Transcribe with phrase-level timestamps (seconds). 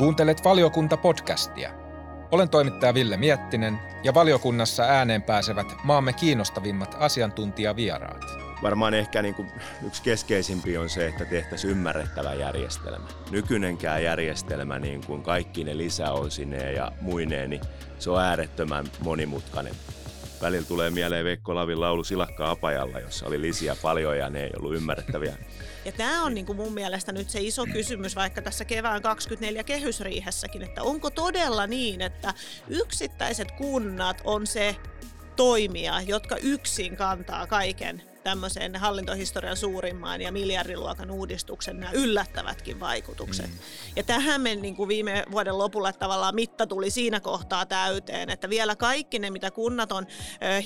[0.00, 1.70] Kuuntelet valiokunta-podcastia.
[2.30, 8.24] Olen toimittaja Ville Miettinen ja valiokunnassa ääneen pääsevät maamme kiinnostavimmat asiantuntijavieraat.
[8.62, 9.48] Varmaan ehkä niin kuin
[9.86, 13.06] yksi keskeisimpi on se, että tehtäisiin ymmärrettävä järjestelmä.
[13.30, 17.62] Nykyinenkään järjestelmä, niin kuin kaikki ne lisäosineen ja muineen, niin
[17.98, 19.74] se on äärettömän monimutkainen.
[20.42, 24.50] Välillä tulee mieleen Veikko Lavin laulu Silakka Apajalla, jossa oli lisiä paljon ja ne ei
[24.58, 25.36] ollut ymmärrettäviä.
[25.84, 29.64] Ja tämä on niin kuin mun mielestä nyt se iso kysymys vaikka tässä kevään 24
[29.64, 32.34] kehysriihessäkin, että onko todella niin, että
[32.68, 34.76] yksittäiset kunnat on se
[35.36, 43.46] toimija, jotka yksin kantaa kaiken tämmöisen hallintohistorian suurimman ja miljardiluokan uudistuksen nämä yllättävätkin vaikutukset.
[43.46, 43.58] Mm.
[43.96, 48.48] Ja tähän me niin kuin viime vuoden lopulla tavallaan mitta tuli siinä kohtaa täyteen, että
[48.48, 50.06] vielä kaikki ne, mitä kunnat on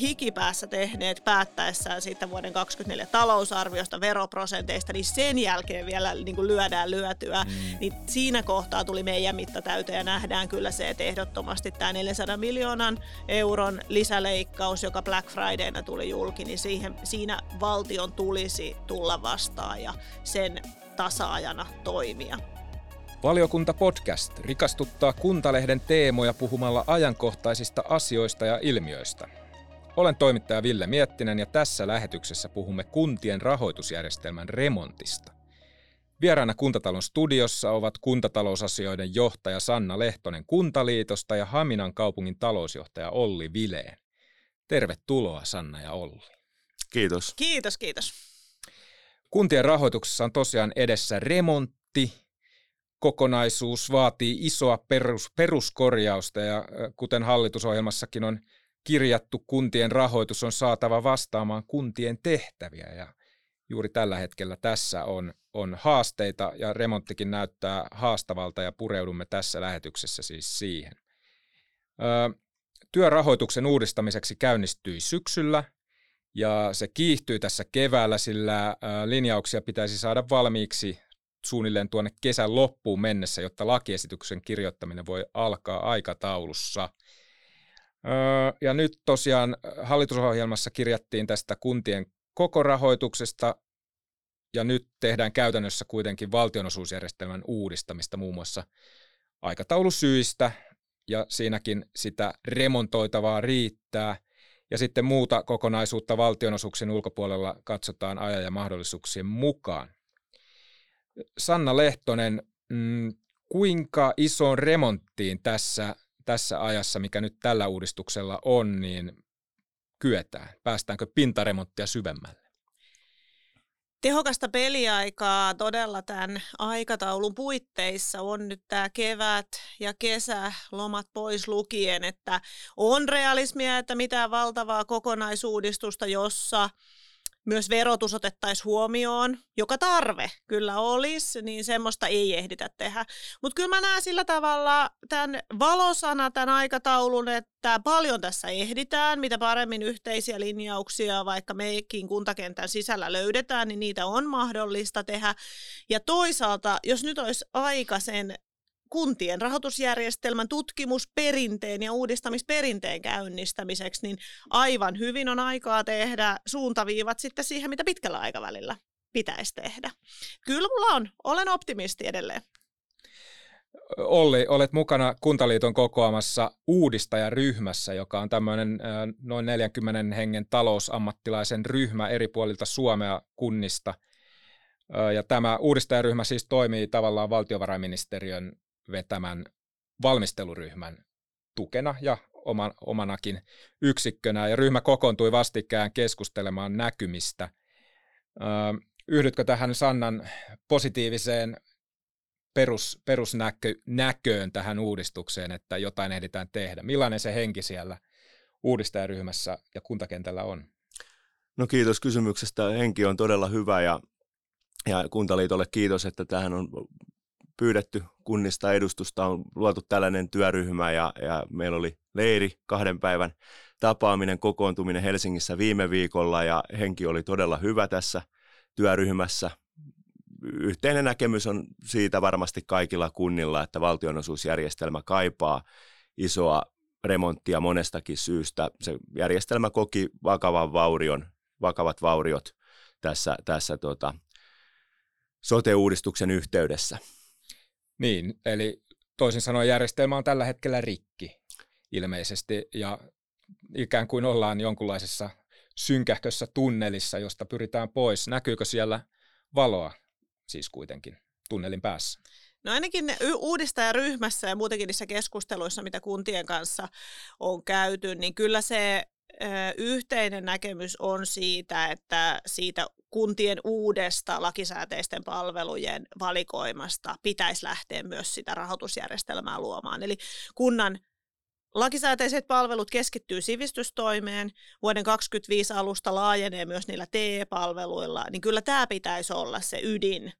[0.00, 6.90] hikipäässä tehneet päättäessään siitä vuoden 2024 talousarviosta, veroprosenteista, niin sen jälkeen vielä niin kuin lyödään
[6.90, 7.78] lyötyä, mm.
[7.80, 12.36] niin siinä kohtaa tuli meidän mitta täyteen ja nähdään kyllä se, että ehdottomasti tämä 400
[12.36, 12.98] miljoonan
[13.28, 19.94] euron lisäleikkaus, joka Black Fridayna tuli julki, niin siihen, siinä valtion tulisi tulla vastaan ja
[20.24, 20.62] sen
[20.96, 22.38] tasaajana toimia.
[23.22, 29.28] Valiokunta podcast rikastuttaa Kuntalehden teemoja puhumalla ajankohtaisista asioista ja ilmiöistä.
[29.96, 35.32] Olen toimittaja Ville Miettinen ja tässä lähetyksessä puhumme kuntien rahoitusjärjestelmän remontista.
[36.20, 43.98] Vieraana Kuntatalon studiossa ovat kuntatalousasioiden johtaja Sanna Lehtonen Kuntaliitosta ja Haminan kaupungin talousjohtaja Olli Vileen.
[44.68, 46.34] Tervetuloa Sanna ja Olli.
[46.94, 47.34] Kiitos.
[47.36, 48.12] Kiitos, kiitos.
[49.30, 52.12] Kuntien rahoituksessa on tosiaan edessä remontti.
[52.98, 56.64] Kokonaisuus vaatii isoa perus, peruskorjausta ja
[56.96, 58.40] kuten hallitusohjelmassakin on
[58.84, 63.14] kirjattu, kuntien rahoitus on saatava vastaamaan kuntien tehtäviä ja
[63.68, 70.22] juuri tällä hetkellä tässä on, on haasteita ja remonttikin näyttää haastavalta ja pureudumme tässä lähetyksessä
[70.22, 70.92] siis siihen.
[72.02, 72.38] Ö,
[72.92, 75.64] työrahoituksen uudistamiseksi käynnistyi syksyllä
[76.34, 80.98] ja se kiihtyy tässä keväällä, sillä linjauksia pitäisi saada valmiiksi
[81.46, 86.88] suunnilleen tuonne kesän loppuun mennessä, jotta lakiesityksen kirjoittaminen voi alkaa aikataulussa.
[88.60, 93.56] Ja nyt tosiaan hallitusohjelmassa kirjattiin tästä kuntien koko rahoituksesta,
[94.54, 98.64] ja nyt tehdään käytännössä kuitenkin valtionosuusjärjestelmän uudistamista muun muassa
[99.42, 100.52] aikataulusyistä,
[101.08, 104.16] ja siinäkin sitä remontoitavaa riittää–
[104.74, 109.88] ja sitten muuta kokonaisuutta valtionosuuksien ulkopuolella katsotaan ajan ja mahdollisuuksien mukaan.
[111.38, 113.14] Sanna Lehtonen, mm,
[113.48, 119.24] kuinka isoon remonttiin tässä, tässä ajassa, mikä nyt tällä uudistuksella on, niin
[119.98, 120.48] kyetään?
[120.62, 122.43] Päästäänkö pintaremonttia syvemmälle?
[124.04, 128.22] Tehokasta peliaikaa todella tämän aikataulun puitteissa.
[128.22, 129.46] On nyt tämä kevät
[129.80, 132.40] ja kesä lomat pois lukien, että
[132.76, 136.70] on realismia, että mitään valtavaa kokonaisuudistusta, jossa
[137.44, 143.04] myös verotus otettaisiin huomioon, joka tarve kyllä olisi, niin semmoista ei ehditä tehdä.
[143.42, 149.38] Mutta kyllä mä näen sillä tavalla tämän valosana tämän aikataulun, että paljon tässä ehditään, mitä
[149.38, 155.34] paremmin yhteisiä linjauksia vaikka meikin kuntakentän sisällä löydetään, niin niitä on mahdollista tehdä.
[155.90, 158.34] Ja toisaalta, jos nyt olisi aika sen
[158.94, 164.16] kuntien rahoitusjärjestelmän tutkimusperinteen ja uudistamisperinteen käynnistämiseksi, niin
[164.50, 168.76] aivan hyvin on aikaa tehdä suuntaviivat sitten siihen, mitä pitkällä aikavälillä
[169.12, 169.90] pitäisi tehdä.
[170.46, 171.08] Kyllä mulla on.
[171.24, 172.42] Olen optimisti edelleen.
[173.98, 178.78] Olli, olet mukana Kuntaliiton kokoamassa uudistajaryhmässä, joka on tämmöinen
[179.22, 183.94] noin 40 hengen talousammattilaisen ryhmä eri puolilta Suomea kunnista.
[185.14, 188.52] Ja tämä uudistajaryhmä siis toimii tavallaan valtiovarainministeriön
[188.90, 189.44] vetämän
[190.02, 191.04] valmisteluryhmän
[191.54, 193.40] tukena ja oman, omanakin
[193.82, 194.48] yksikkönä.
[194.48, 197.50] Ja ryhmä kokoontui vastikään keskustelemaan näkymistä.
[199.08, 200.28] Yhdytkö tähän Sannan
[200.68, 201.56] positiiviseen
[202.54, 206.82] perus, perusnäköön tähän uudistukseen, että jotain ehditään tehdä?
[206.82, 207.98] Millainen se henki siellä
[208.62, 210.64] uudistajaryhmässä ja kuntakentällä on?
[211.56, 212.68] No kiitos kysymyksestä.
[212.68, 214.00] Henki on todella hyvä ja,
[214.88, 216.68] ja Kuntaliitolle kiitos, että tähän on
[217.56, 223.32] pyydetty kunnista edustusta, on luotu tällainen työryhmä ja, ja meillä oli leiri kahden päivän
[223.80, 228.22] tapaaminen, kokoontuminen Helsingissä viime viikolla ja henki oli todella hyvä tässä
[228.74, 229.50] työryhmässä.
[230.42, 235.62] Yhteinen näkemys on siitä varmasti kaikilla kunnilla, että valtionosuusjärjestelmä kaipaa
[236.16, 236.62] isoa
[237.04, 238.70] remonttia monestakin syystä.
[238.80, 241.26] Se järjestelmä koki vakavan vaurion,
[241.60, 242.54] vakavat vauriot
[243.00, 244.14] tässä, tässä tota,
[245.40, 246.98] sote-uudistuksen yhteydessä.
[247.98, 248.82] Niin, eli
[249.16, 251.40] toisin sanoen järjestelmä on tällä hetkellä rikki
[251.92, 252.98] ilmeisesti ja
[253.76, 255.30] ikään kuin ollaan jonkunlaisessa
[255.76, 258.28] synkähkössä tunnelissa, josta pyritään pois.
[258.28, 259.00] Näkyykö siellä
[259.54, 259.92] valoa
[260.46, 261.16] siis kuitenkin
[261.48, 262.20] tunnelin päässä?
[262.64, 266.88] No ainakin uudistajaryhmässä ja muutenkin niissä keskusteluissa, mitä kuntien kanssa
[267.40, 269.02] on käyty, niin kyllä se
[269.78, 278.54] yhteinen näkemys on siitä, että siitä kuntien uudesta lakisääteisten palvelujen valikoimasta pitäisi lähteä myös sitä
[278.54, 280.02] rahoitusjärjestelmää luomaan.
[280.02, 280.16] Eli
[280.54, 280.98] kunnan
[281.74, 284.50] Lakisääteiset palvelut keskittyy sivistystoimeen,
[284.82, 290.32] vuoden 2025 alusta laajenee myös niillä TE-palveluilla, niin kyllä tämä pitäisi olla se ydin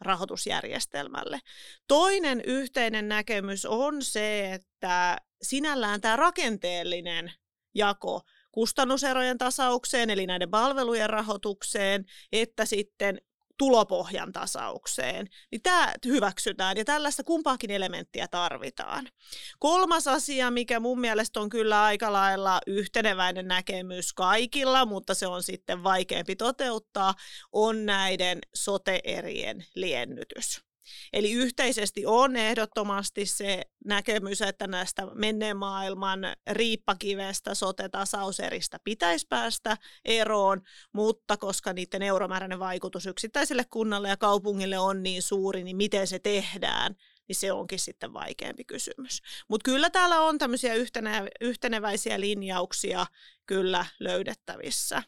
[0.00, 1.40] rahoitusjärjestelmälle.
[1.88, 7.32] Toinen yhteinen näkemys on se, että sinällään tämä rakenteellinen
[7.74, 8.20] jako
[8.52, 13.20] kustannuserojen tasaukseen, eli näiden palvelujen rahoitukseen, että sitten
[13.58, 19.08] tulopohjan tasaukseen, niin tämä hyväksytään ja tällaista kumpaakin elementtiä tarvitaan.
[19.58, 25.42] Kolmas asia, mikä mun mielestä on kyllä aika lailla yhteneväinen näkemys kaikilla, mutta se on
[25.42, 27.14] sitten vaikeampi toteuttaa,
[27.52, 30.69] on näiden sote-erien liennytys.
[31.12, 36.20] Eli yhteisesti on ehdottomasti se näkemys, että näistä menneen maailman
[36.50, 40.60] riippakivestä sote-tasauseristä pitäisi päästä eroon,
[40.92, 46.18] mutta koska niiden euromääräinen vaikutus yksittäiselle kunnalle ja kaupungille on niin suuri, niin miten se
[46.18, 46.96] tehdään,
[47.28, 49.22] niin se onkin sitten vaikeampi kysymys.
[49.48, 53.06] Mutta kyllä täällä on tämmöisiä yhtenä, yhteneväisiä linjauksia
[53.46, 55.02] kyllä löydettävissä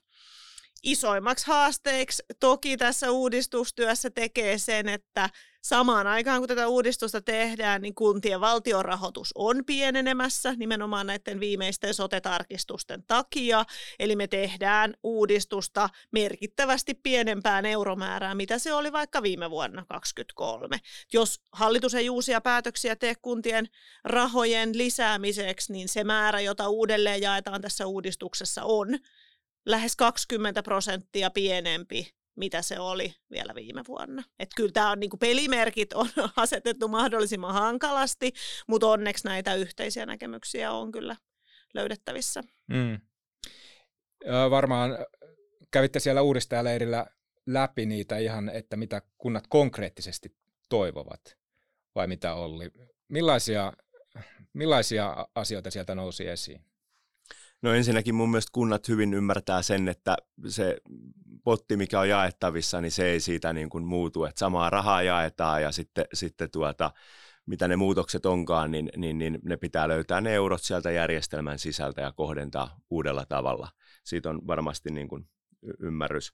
[0.82, 5.30] isoimmaksi haasteeksi toki tässä uudistustyössä tekee sen, että
[5.62, 13.04] samaan aikaan kun tätä uudistusta tehdään, niin kuntien valtionrahoitus on pienenemässä nimenomaan näiden viimeisten sote-tarkistusten
[13.06, 13.64] takia.
[13.98, 20.78] Eli me tehdään uudistusta merkittävästi pienempään euromäärään, mitä se oli vaikka viime vuonna 2023.
[21.12, 23.68] Jos hallitus ei uusia päätöksiä tee kuntien
[24.04, 28.88] rahojen lisäämiseksi, niin se määrä, jota uudelleen jaetaan tässä uudistuksessa on
[29.66, 34.22] lähes 20 prosenttia pienempi, mitä se oli vielä viime vuonna.
[34.38, 38.32] Että kyllä tämä on niin pelimerkit on asetettu mahdollisimman hankalasti,
[38.68, 41.16] mutta onneksi näitä yhteisiä näkemyksiä on kyllä
[41.74, 42.42] löydettävissä.
[42.68, 43.00] Mm.
[44.50, 44.90] Varmaan
[45.70, 47.06] kävitte siellä uudistajaleirillä
[47.46, 50.36] läpi niitä ihan, että mitä kunnat konkreettisesti
[50.68, 51.36] toivovat,
[51.94, 52.70] vai mitä oli?
[53.08, 53.72] Millaisia,
[54.52, 56.64] millaisia asioita sieltä nousi esiin?
[57.62, 60.16] No ensinnäkin mun mielestä kunnat hyvin ymmärtää sen, että
[60.48, 60.78] se
[61.44, 65.62] potti, mikä on jaettavissa, niin se ei siitä niin kuin muutu, että samaa rahaa jaetaan
[65.62, 66.90] ja sitten, sitten tuota,
[67.46, 72.00] mitä ne muutokset onkaan, niin, niin, niin ne pitää löytää ne eurot sieltä järjestelmän sisältä
[72.00, 73.68] ja kohdentaa uudella tavalla.
[74.04, 75.28] Siitä on varmasti niin kuin
[75.78, 76.32] ymmärrys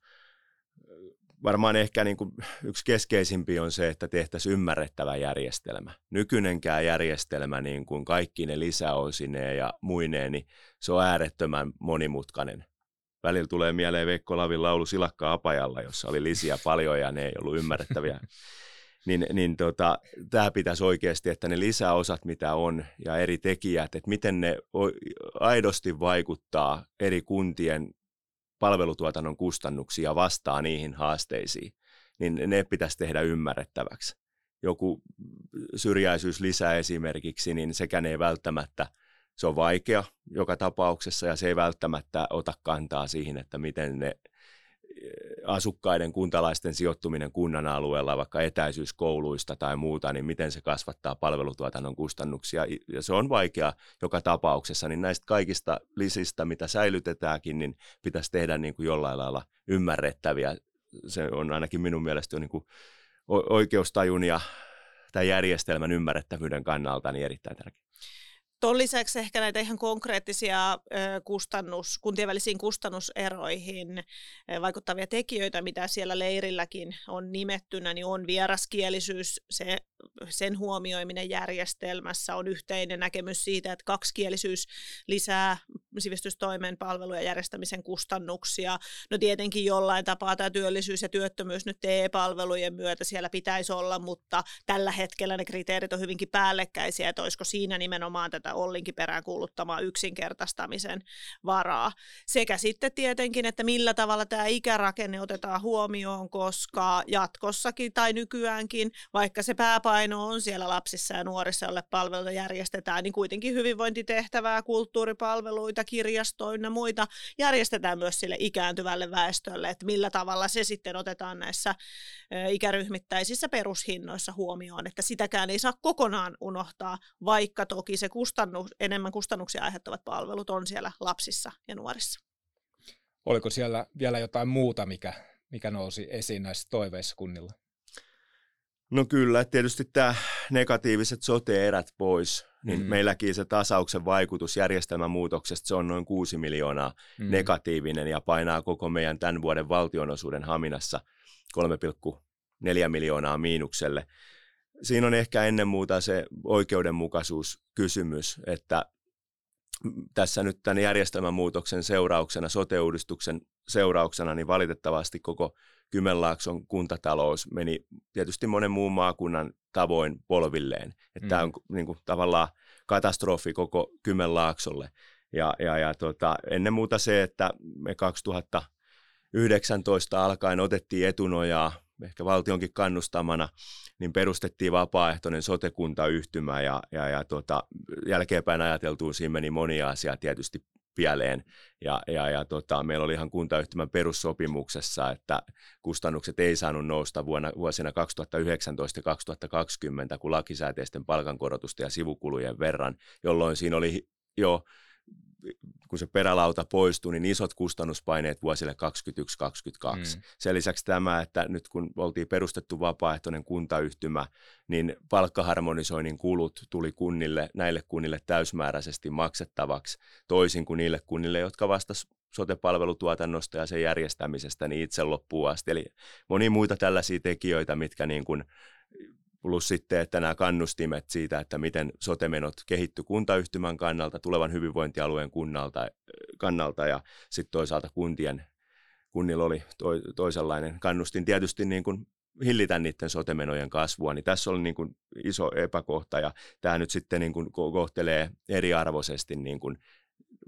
[1.43, 2.31] varmaan ehkä niin kuin
[2.65, 5.95] yksi keskeisimpi on se, että tehtäisiin ymmärrettävä järjestelmä.
[6.11, 10.47] Nykyinenkään järjestelmä niin kuin kaikki ne lisäosineen ja muineen, niin
[10.81, 12.65] se on äärettömän monimutkainen.
[13.23, 17.33] Välillä tulee mieleen Veikko Lavin laulu Silakka Apajalla, jossa oli lisiä paljon ja ne ei
[17.41, 18.21] ollut ymmärrettäviä.
[19.07, 19.99] niin, niin tota,
[20.31, 24.59] tämä pitäisi oikeasti, että ne lisäosat, mitä on, ja eri tekijät, että miten ne
[25.41, 27.91] aidosti vaikuttaa eri kuntien
[28.59, 31.73] palvelutuotannon kustannuksia vastaa niihin haasteisiin,
[32.19, 34.17] niin ne pitäisi tehdä ymmärrettäväksi.
[34.63, 35.03] Joku
[35.77, 38.87] syrjäisyys lisää esimerkiksi, niin sekään ei välttämättä,
[39.37, 44.19] se on vaikea joka tapauksessa ja se ei välttämättä ota kantaa siihen, että miten ne
[45.47, 52.67] asukkaiden, kuntalaisten sijoittuminen kunnan alueella, vaikka etäisyyskouluista tai muuta, niin miten se kasvattaa palvelutuotannon kustannuksia.
[52.93, 58.59] Ja se on vaikea joka tapauksessa, niin näistä kaikista lisistä, mitä säilytetäänkin, niin pitäisi tehdä
[58.59, 60.57] niin kuin jollain lailla ymmärrettäviä.
[61.07, 62.65] Se on ainakin minun mielestä niin kuin
[63.29, 64.41] oikeustajun ja
[65.13, 67.89] tämän järjestelmän ymmärrettävyyden kannalta niin erittäin tärkeää.
[68.61, 70.79] Tuon lisäksi ehkä näitä ihan konkreettisia
[71.25, 74.05] kustannus, kuntien välisiin kustannuseroihin
[74.61, 79.79] vaikuttavia tekijöitä, mitä siellä leirilläkin on nimettynä, niin on vieraskielisyys, se,
[80.29, 84.67] sen huomioiminen järjestelmässä, on yhteinen näkemys siitä, että kaksikielisyys
[85.07, 85.57] lisää
[85.99, 88.79] sivistystoimen palvelujen järjestämisen kustannuksia.
[89.11, 94.45] No tietenkin jollain tapaa tämä työllisyys ja työttömyys nyt TE-palvelujen myötä siellä pitäisi olla, mutta
[94.67, 99.81] tällä hetkellä ne kriteerit on hyvinkin päällekkäisiä, että olisiko siinä nimenomaan tätä Ollinkin perään kuuluttamaa
[99.81, 101.03] yksinkertaistamisen
[101.47, 101.93] varaa.
[102.27, 109.43] Sekä sitten tietenkin, että millä tavalla tämä ikärakenne otetaan huomioon, koska jatkossakin tai nykyäänkin, vaikka
[109.43, 116.71] se pääpaino on siellä lapsissa ja nuorissa, jolle palveluita järjestetään, niin kuitenkin hyvinvointitehtävää, kulttuuripalveluita, kirjastoina
[116.71, 117.07] muita
[117.39, 121.75] järjestetään myös sille ikääntyvälle väestölle, että millä tavalla se sitten otetaan näissä
[122.51, 128.38] ikäryhmittäisissä perushinnoissa huomioon, että sitäkään ei saa kokonaan unohtaa, vaikka toki se kustannus,
[128.81, 132.21] enemmän kustannuksia aiheuttavat palvelut on siellä lapsissa ja nuorissa.
[133.27, 135.13] Oliko siellä vielä jotain muuta, mikä,
[135.51, 137.53] mikä nousi esiin näissä toiveissa kunnilla?
[138.91, 140.15] No kyllä, tietysti tämä
[140.51, 142.87] negatiiviset sote-erät pois, niin mm.
[142.87, 147.31] meilläkin se tasauksen vaikutus järjestelmän muutoksesta, se on noin 6 miljoonaa mm.
[147.31, 151.01] negatiivinen ja painaa koko meidän tämän vuoden valtionosuuden haminassa
[151.59, 154.07] 3,4 miljoonaa miinukselle.
[154.83, 158.85] Siinä on ehkä ennen muuta se oikeudenmukaisuuskysymys, että
[160.15, 165.55] tässä nyt tämän järjestelmän muutoksen seurauksena, sote-uudistuksen seurauksena, niin valitettavasti koko
[165.91, 167.79] Kymenlaakson kuntatalous meni
[168.13, 170.95] tietysti monen muun maakunnan tavoin polvilleen.
[171.17, 171.29] Että mm.
[171.29, 172.49] Tämä on niin kuin, tavallaan
[172.87, 174.91] katastrofi koko Kymenlaaksolle.
[175.33, 182.73] Ja, ja, ja tota, ennen muuta se, että me 2019 alkaen otettiin etunojaa, ehkä valtionkin
[182.73, 183.49] kannustamana,
[183.99, 187.63] niin perustettiin vapaaehtoinen sotekuntayhtymä ja, ja, ja tota,
[188.07, 190.65] jälkeenpäin ajateltuun siinä meni monia asiaa tietysti
[190.99, 191.45] pieleen.
[191.85, 195.43] Ja, ja, ja tota, meillä oli ihan kuntayhtymän perussopimuksessa, että
[195.83, 202.97] kustannukset ei saanut nousta vuonna, vuosina 2019 ja 2020 kuin lakisääteisten palkankorotusten ja sivukulujen verran,
[203.25, 204.65] jolloin siinä oli jo
[205.89, 209.97] kun se perälauta poistui, niin isot kustannuspaineet vuosille 2021-2022.
[209.97, 210.23] Mm.
[210.39, 214.27] Sen lisäksi tämä, että nyt kun oltiin perustettu vapaaehtoinen kuntayhtymä,
[214.69, 219.99] niin palkkaharmonisoinnin kulut tuli kunnille, näille kunnille täysmääräisesti maksettavaksi,
[220.29, 225.71] toisin kuin niille kunnille, jotka vastasivat sote-palvelutuotannosta ja sen järjestämisestä niin itse loppuun asti.
[225.71, 225.85] Eli
[226.29, 228.45] moni muita tällaisia tekijöitä, mitkä niin kuin
[229.43, 235.89] plus sitten, että nämä kannustimet siitä, että miten sotemenot kehitty kuntayhtymän kannalta, tulevan hyvinvointialueen kunnalta,
[236.39, 238.45] kannalta ja sitten toisaalta kuntien,
[239.13, 242.07] kunnilla oli to, toisenlainen kannustin tietysti niin kuin
[242.45, 247.21] hillitä niiden sotemenojen kasvua, niin tässä oli niin kuin iso epäkohta ja tämä nyt sitten
[247.21, 249.79] niin kuin kohtelee eriarvoisesti niin kuin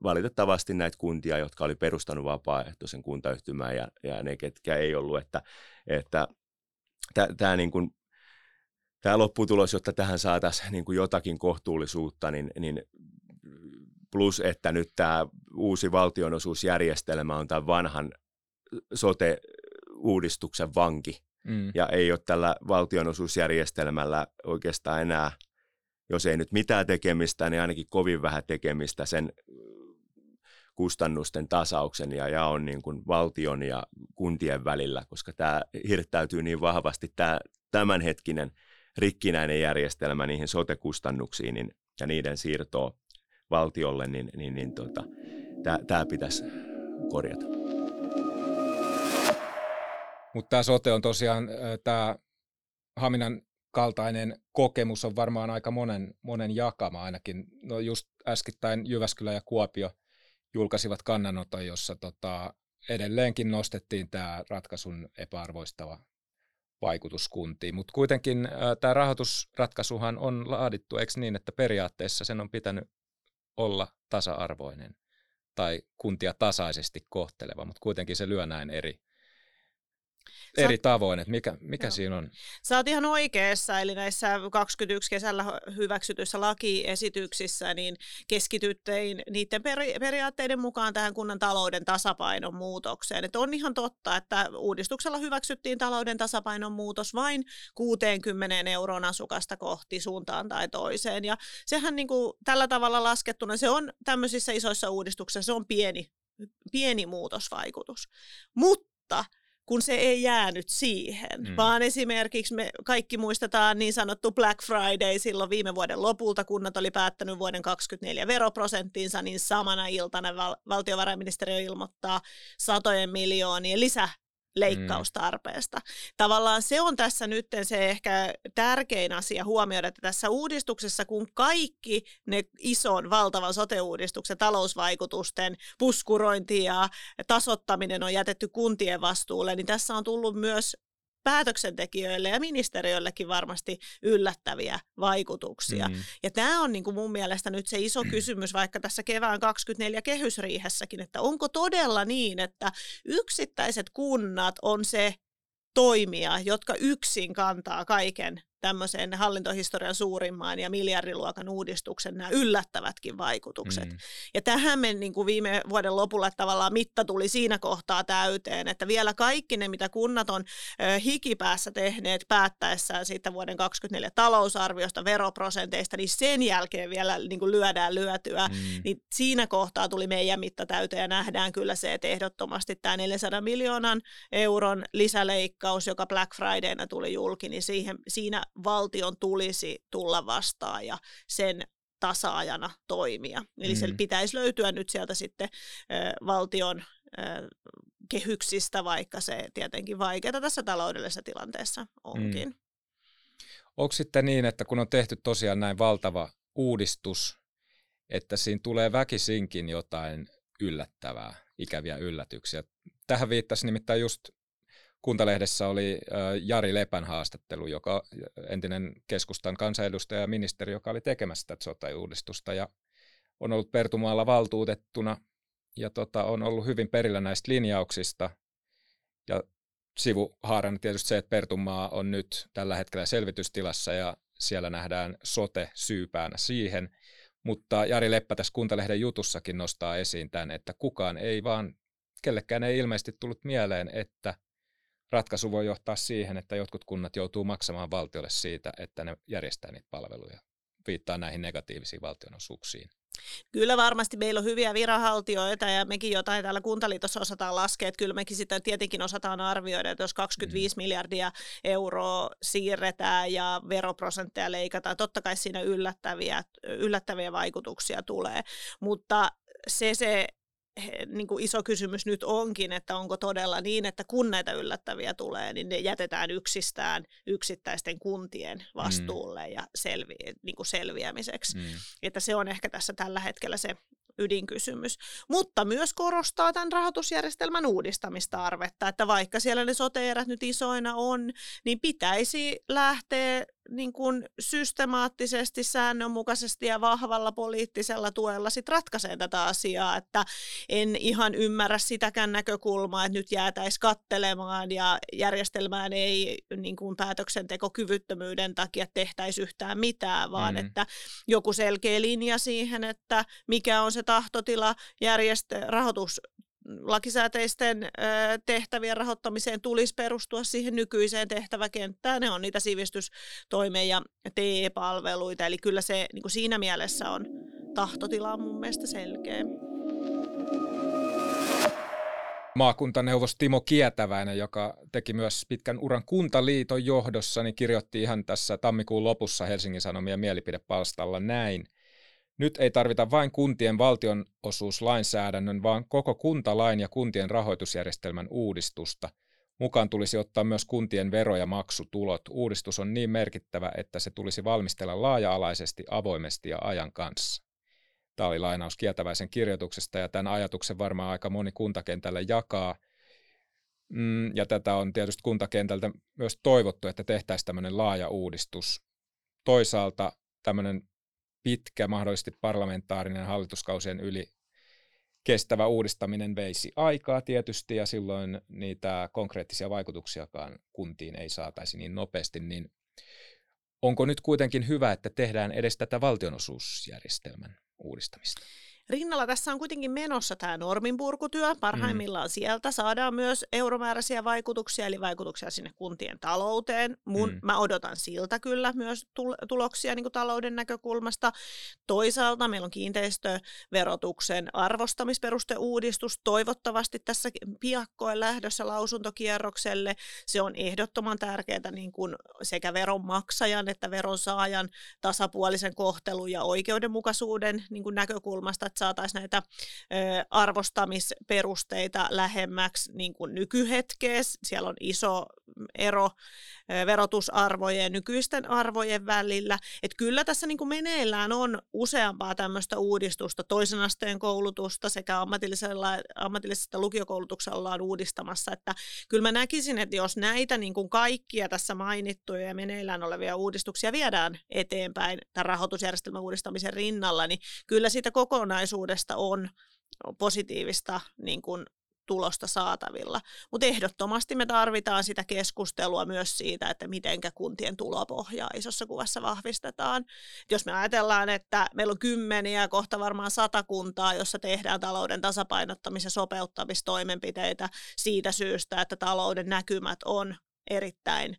[0.03, 5.43] valitettavasti näitä kuntia, jotka oli perustanut vapaaehtoisen kuntayhtymän ja, ja ne, ketkä ei ollut, että,
[5.87, 6.29] että
[7.37, 7.95] tämä niin kuin
[9.01, 12.83] tämä lopputulos, jotta tähän saataisiin niin kuin jotakin kohtuullisuutta, niin, niin
[14.11, 18.13] plus että nyt tämä uusi valtionosuusjärjestelmä on tämän vanhan
[18.95, 21.71] sote-uudistuksen vanki, mm.
[21.75, 25.33] ja ei ole tällä valtionosuusjärjestelmällä oikeastaan enää,
[26.11, 29.33] jos ei nyt mitään tekemistä, niin ainakin kovin vähän tekemistä sen
[30.75, 33.83] kustannusten tasauksen ja jaon niin kuin valtion ja
[34.15, 37.39] kuntien välillä, koska tämä hirttäytyy niin vahvasti tämä
[37.71, 38.53] tämänhetkinen
[38.99, 41.71] rikkinäinen järjestelmä niihin sote-kustannuksiin niin,
[42.01, 42.95] ja niiden siirtoa
[43.51, 45.05] valtiolle, niin, niin, niin tota,
[45.87, 46.45] tämä pitäisi
[47.11, 47.47] korjata.
[50.35, 51.49] Mutta tämä sote on tosiaan,
[51.85, 52.17] tämä
[52.97, 57.45] Haminan kaltainen kokemus on varmaan aika monen, monen jakama ainakin.
[57.63, 59.91] No just äskettäin Jyväskylä ja Kuopio
[60.55, 62.55] julkaisivat kannanoton, jossa tota,
[62.89, 65.99] edelleenkin nostettiin tämä ratkaisun epäarvoistava
[66.83, 67.75] vaikutus kuntiin.
[67.75, 68.49] Mutta kuitenkin
[68.81, 72.91] tämä rahoitusratkaisuhan on laadittu, eikö niin, että periaatteessa sen on pitänyt
[73.57, 74.97] olla tasa-arvoinen
[75.55, 79.01] tai kuntia tasaisesti kohteleva, mutta kuitenkin se lyö näin eri
[80.57, 80.83] eri Sä...
[80.83, 81.91] tavoin, että mikä, mikä Joo.
[81.91, 82.31] siinä on?
[82.63, 87.97] Sä oot ihan oikeassa, eli näissä 21 kesällä hyväksytyissä lakiesityksissä niin
[88.29, 93.25] keskityttein niiden peri- periaatteiden mukaan tähän kunnan talouden tasapainon muutokseen.
[93.25, 97.45] Et on ihan totta, että uudistuksella hyväksyttiin talouden tasapainon muutos vain
[97.75, 101.25] 60 euron asukasta kohti suuntaan tai toiseen.
[101.25, 106.11] Ja sehän niin kuin tällä tavalla laskettuna, se on tämmöisissä isoissa uudistuksissa, se on pieni,
[106.73, 108.09] pieni muutosvaikutus.
[108.55, 109.25] Mutta
[109.71, 111.57] kun se ei jäänyt siihen, mm.
[111.57, 116.91] vaan esimerkiksi me kaikki muistetaan niin sanottu Black Friday silloin viime vuoden lopulta, kunnat oli
[116.91, 122.21] päättänyt vuoden 2024 veroprosenttiinsa, niin samana iltana val- valtiovarainministeriö ilmoittaa
[122.59, 124.09] satojen miljoonien lisä
[124.57, 125.77] leikkaustarpeesta.
[125.77, 125.83] Mm.
[126.17, 132.03] Tavallaan se on tässä nyt se ehkä tärkein asia huomioida, että tässä uudistuksessa, kun kaikki
[132.27, 136.89] ne ison, valtavan sote-uudistuksen talousvaikutusten puskurointi ja
[137.27, 140.77] tasottaminen on jätetty kuntien vastuulle, niin tässä on tullut myös
[141.23, 145.89] päätöksentekijöille ja ministeriöllekin varmasti yllättäviä vaikutuksia.
[145.89, 145.95] Mm.
[146.23, 150.03] Ja tämä on niin kuin mun mielestä nyt se iso kysymys vaikka tässä kevään 24
[150.03, 152.73] kehysriihessäkin, että onko todella niin, että
[153.05, 155.15] yksittäiset kunnat on se
[155.75, 163.89] toimija, jotka yksin kantaa kaiken tämmöisen hallintohistorian suurimman ja miljardiluokan uudistuksen nämä yllättävätkin vaikutukset.
[163.89, 163.97] Mm.
[164.35, 168.87] Ja tähän me niin kuin viime vuoden lopulla tavallaan mitta tuli siinä kohtaa täyteen, että
[168.87, 170.45] vielä kaikki ne, mitä kunnat on
[171.05, 177.95] hikipäässä tehneet päättäessään siitä vuoden 2024 talousarviosta, veroprosenteista, niin sen jälkeen vielä niin kuin lyödään
[177.95, 178.81] lyötyä, mm.
[178.85, 183.41] niin siinä kohtaa tuli meidän mitta täyteen ja nähdään kyllä se, että ehdottomasti tämä 400
[183.41, 184.01] miljoonan
[184.33, 190.99] euron lisäleikkaus, joka Black Fridayna tuli julki, niin siihen, siinä valtion tulisi tulla vastaan ja
[191.29, 191.63] sen
[192.01, 193.43] tasaajana toimia.
[193.59, 193.79] Eli mm.
[193.81, 195.49] se pitäisi löytyä nyt sieltä sitten
[195.93, 196.83] ö, valtion
[197.19, 197.23] ö,
[198.11, 202.49] kehyksistä, vaikka se tietenkin vaikeaa tässä taloudellisessa tilanteessa onkin.
[202.49, 202.55] Mm.
[203.77, 207.39] Onko sitten niin, että kun on tehty tosiaan näin valtava uudistus,
[208.11, 210.29] että siinä tulee väkisinkin jotain
[210.61, 212.65] yllättävää, ikäviä yllätyksiä.
[213.07, 214.21] Tähän viittasi nimittäin just
[215.03, 215.99] Kuntalehdessä oli
[216.43, 218.03] Jari Lepän haastattelu, joka
[218.49, 222.69] entinen keskustan kansanedustaja ja ministeri, joka oli tekemässä tätä sote-uudistusta ja
[223.41, 225.17] on ollut Pertumaalla valtuutettuna
[225.77, 228.31] ja tota, on ollut hyvin perillä näistä linjauksista.
[229.29, 229.43] Ja
[229.99, 236.37] sivuhaarana tietysti se, että Pertumaa on nyt tällä hetkellä selvitystilassa ja siellä nähdään sote syypäänä
[236.37, 236.91] siihen.
[237.43, 241.75] Mutta Jari Leppä tässä Kuntalehden jutussakin nostaa esiin tämän, että kukaan ei vaan,
[242.23, 244.35] kellekään ei ilmeisesti tullut mieleen, että
[245.13, 249.89] ratkaisu voi johtaa siihen, että jotkut kunnat joutuu maksamaan valtiolle siitä, että ne järjestää niitä
[249.91, 250.41] palveluja.
[250.87, 252.91] Viittaa näihin negatiivisiin valtionosuuksiin.
[253.53, 258.15] Kyllä varmasti meillä on hyviä viranhaltijoita ja mekin jotain täällä Kuntaliitossa osataan laskea, että kyllä
[258.15, 260.83] mekin sitä tietenkin osataan arvioida, että jos 25 mm.
[260.83, 261.33] miljardia
[261.65, 268.41] euroa siirretään ja veroprosentteja leikataan, totta kai siinä yllättäviä, yllättäviä vaikutuksia tulee,
[268.81, 269.33] mutta
[269.69, 270.27] se se
[271.07, 275.53] niin kuin iso kysymys nyt onkin, että onko todella niin, että kun näitä yllättäviä tulee,
[275.53, 278.65] niin ne jätetään yksistään yksittäisten kuntien mm.
[278.75, 279.53] vastuulle mm.
[279.53, 281.57] ja selvi, niin kuin selviämiseksi.
[281.57, 281.65] Mm.
[282.03, 283.77] Että se on ehkä tässä tällä hetkellä se
[284.19, 284.99] ydinkysymys.
[285.29, 291.33] Mutta myös korostaa tämän rahoitusjärjestelmän uudistamista arvetta, että vaikka siellä ne sote nyt isoina on,
[291.65, 299.97] niin pitäisi lähteä niin kuin systemaattisesti, säännönmukaisesti ja vahvalla poliittisella tuella sit ratkaisee tätä asiaa,
[299.97, 300.25] että
[300.69, 308.55] en ihan ymmärrä sitäkään näkökulmaa, että nyt jäätäisi kattelemaan ja järjestelmään ei niin kuin päätöksentekokyvyttömyyden
[308.55, 310.67] takia tehtäisi yhtään mitään, vaan mm.
[310.67, 310.87] että
[311.29, 316.21] joku selkeä linja siihen, että mikä on se tahtotila järjest- rahoitus
[316.65, 317.89] lakisääteisten
[318.47, 322.21] tehtävien rahoittamiseen tulisi perustua siihen nykyiseen tehtäväkenttään.
[322.21, 324.03] Ne on niitä sivistystoimeen ja
[324.35, 327.27] TE-palveluita, eli kyllä se niin kuin siinä mielessä on
[327.75, 329.45] tahtotila mun mielestä selkeä.
[332.55, 339.05] Maakuntaneuvos Timo Kietäväinen, joka teki myös pitkän uran kuntaliiton johdossa, niin kirjoitti ihan tässä tammikuun
[339.05, 341.65] lopussa Helsingin Sanomien mielipidepalstalla näin–
[342.41, 349.09] nyt ei tarvita vain kuntien valtionosuuslainsäädännön, vaan koko kuntalain ja kuntien rahoitusjärjestelmän uudistusta.
[349.59, 352.23] Mukaan tulisi ottaa myös kuntien vero- ja maksutulot.
[352.31, 357.43] Uudistus on niin merkittävä, että se tulisi valmistella laaja-alaisesti, avoimesti ja ajan kanssa.
[358.17, 362.77] Tämä oli lainaus Kietäväisen kirjoituksesta ja tämän ajatuksen varmaan aika moni kuntakentällä jakaa.
[363.89, 368.83] Mm, ja tätä on tietysti kuntakentältä myös toivottu, että tehtäisiin tämmöinen laaja uudistus.
[369.45, 370.90] Toisaalta tämmöinen
[371.43, 374.31] pitkä, mahdollisesti parlamentaarinen hallituskausien yli
[375.25, 382.41] kestävä uudistaminen veisi aikaa tietysti ja silloin niitä konkreettisia vaikutuksiakaan kuntiin ei saataisi niin nopeasti,
[382.41, 382.73] niin
[383.83, 388.43] onko nyt kuitenkin hyvä, että tehdään edes tätä valtionosuusjärjestelmän uudistamista?
[388.91, 391.55] Rinnalla tässä on kuitenkin menossa tämä norminpurkutyö.
[391.61, 392.31] Parhaimmillaan mm.
[392.31, 396.97] sieltä saadaan myös euromääräisiä vaikutuksia, eli vaikutuksia sinne kuntien talouteen.
[397.05, 397.41] Mun, mm.
[397.43, 399.07] Mä odotan siltä kyllä myös
[399.49, 401.33] tuloksia niin kuin talouden näkökulmasta.
[401.87, 407.29] Toisaalta meillä on kiinteistöverotuksen arvostamisperusteuudistus toivottavasti tässä
[407.61, 409.97] piakkoin lähdössä lausuntokierrokselle.
[410.27, 414.69] Se on ehdottoman tärkeää niin kuin sekä veronmaksajan että veronsaajan
[415.01, 419.43] tasapuolisen kohtelun ja oikeudenmukaisuuden niin kuin näkökulmasta, että saataisiin näitä
[420.31, 424.21] arvostamisperusteita lähemmäksi niin kuin nykyhetkeä.
[424.43, 425.27] Siellä on iso
[425.79, 426.11] ero
[426.87, 429.59] verotusarvojen nykyisten arvojen välillä.
[429.83, 435.89] Että kyllä tässä niin kuin meneillään on useampaa tämmöistä uudistusta, toisen asteen koulutusta sekä ammatillisella,
[436.15, 438.53] ammatillisesta lukiokoulutuksella ollaan uudistamassa.
[438.53, 438.75] Että
[439.09, 443.93] kyllä mä näkisin, että jos näitä niin kuin kaikkia tässä mainittuja ja meneillään olevia uudistuksia
[443.93, 449.49] viedään eteenpäin tämän rahoitusjärjestelmän uudistamisen rinnalla, niin kyllä siitä kokonaisuudesta on
[450.19, 451.67] positiivista niin kuin
[452.11, 453.21] tulosta saatavilla.
[453.51, 460.05] Mutta ehdottomasti me tarvitaan sitä keskustelua myös siitä, että miten kuntien tulopohjaa isossa kuvassa vahvistetaan.
[460.51, 466.05] Jos me ajatellaan, että meillä on kymmeniä, kohta varmaan sata kuntaa, jossa tehdään talouden tasapainottamis-
[466.05, 470.37] ja sopeuttamistoimenpiteitä siitä syystä, että talouden näkymät on
[470.71, 471.37] erittäin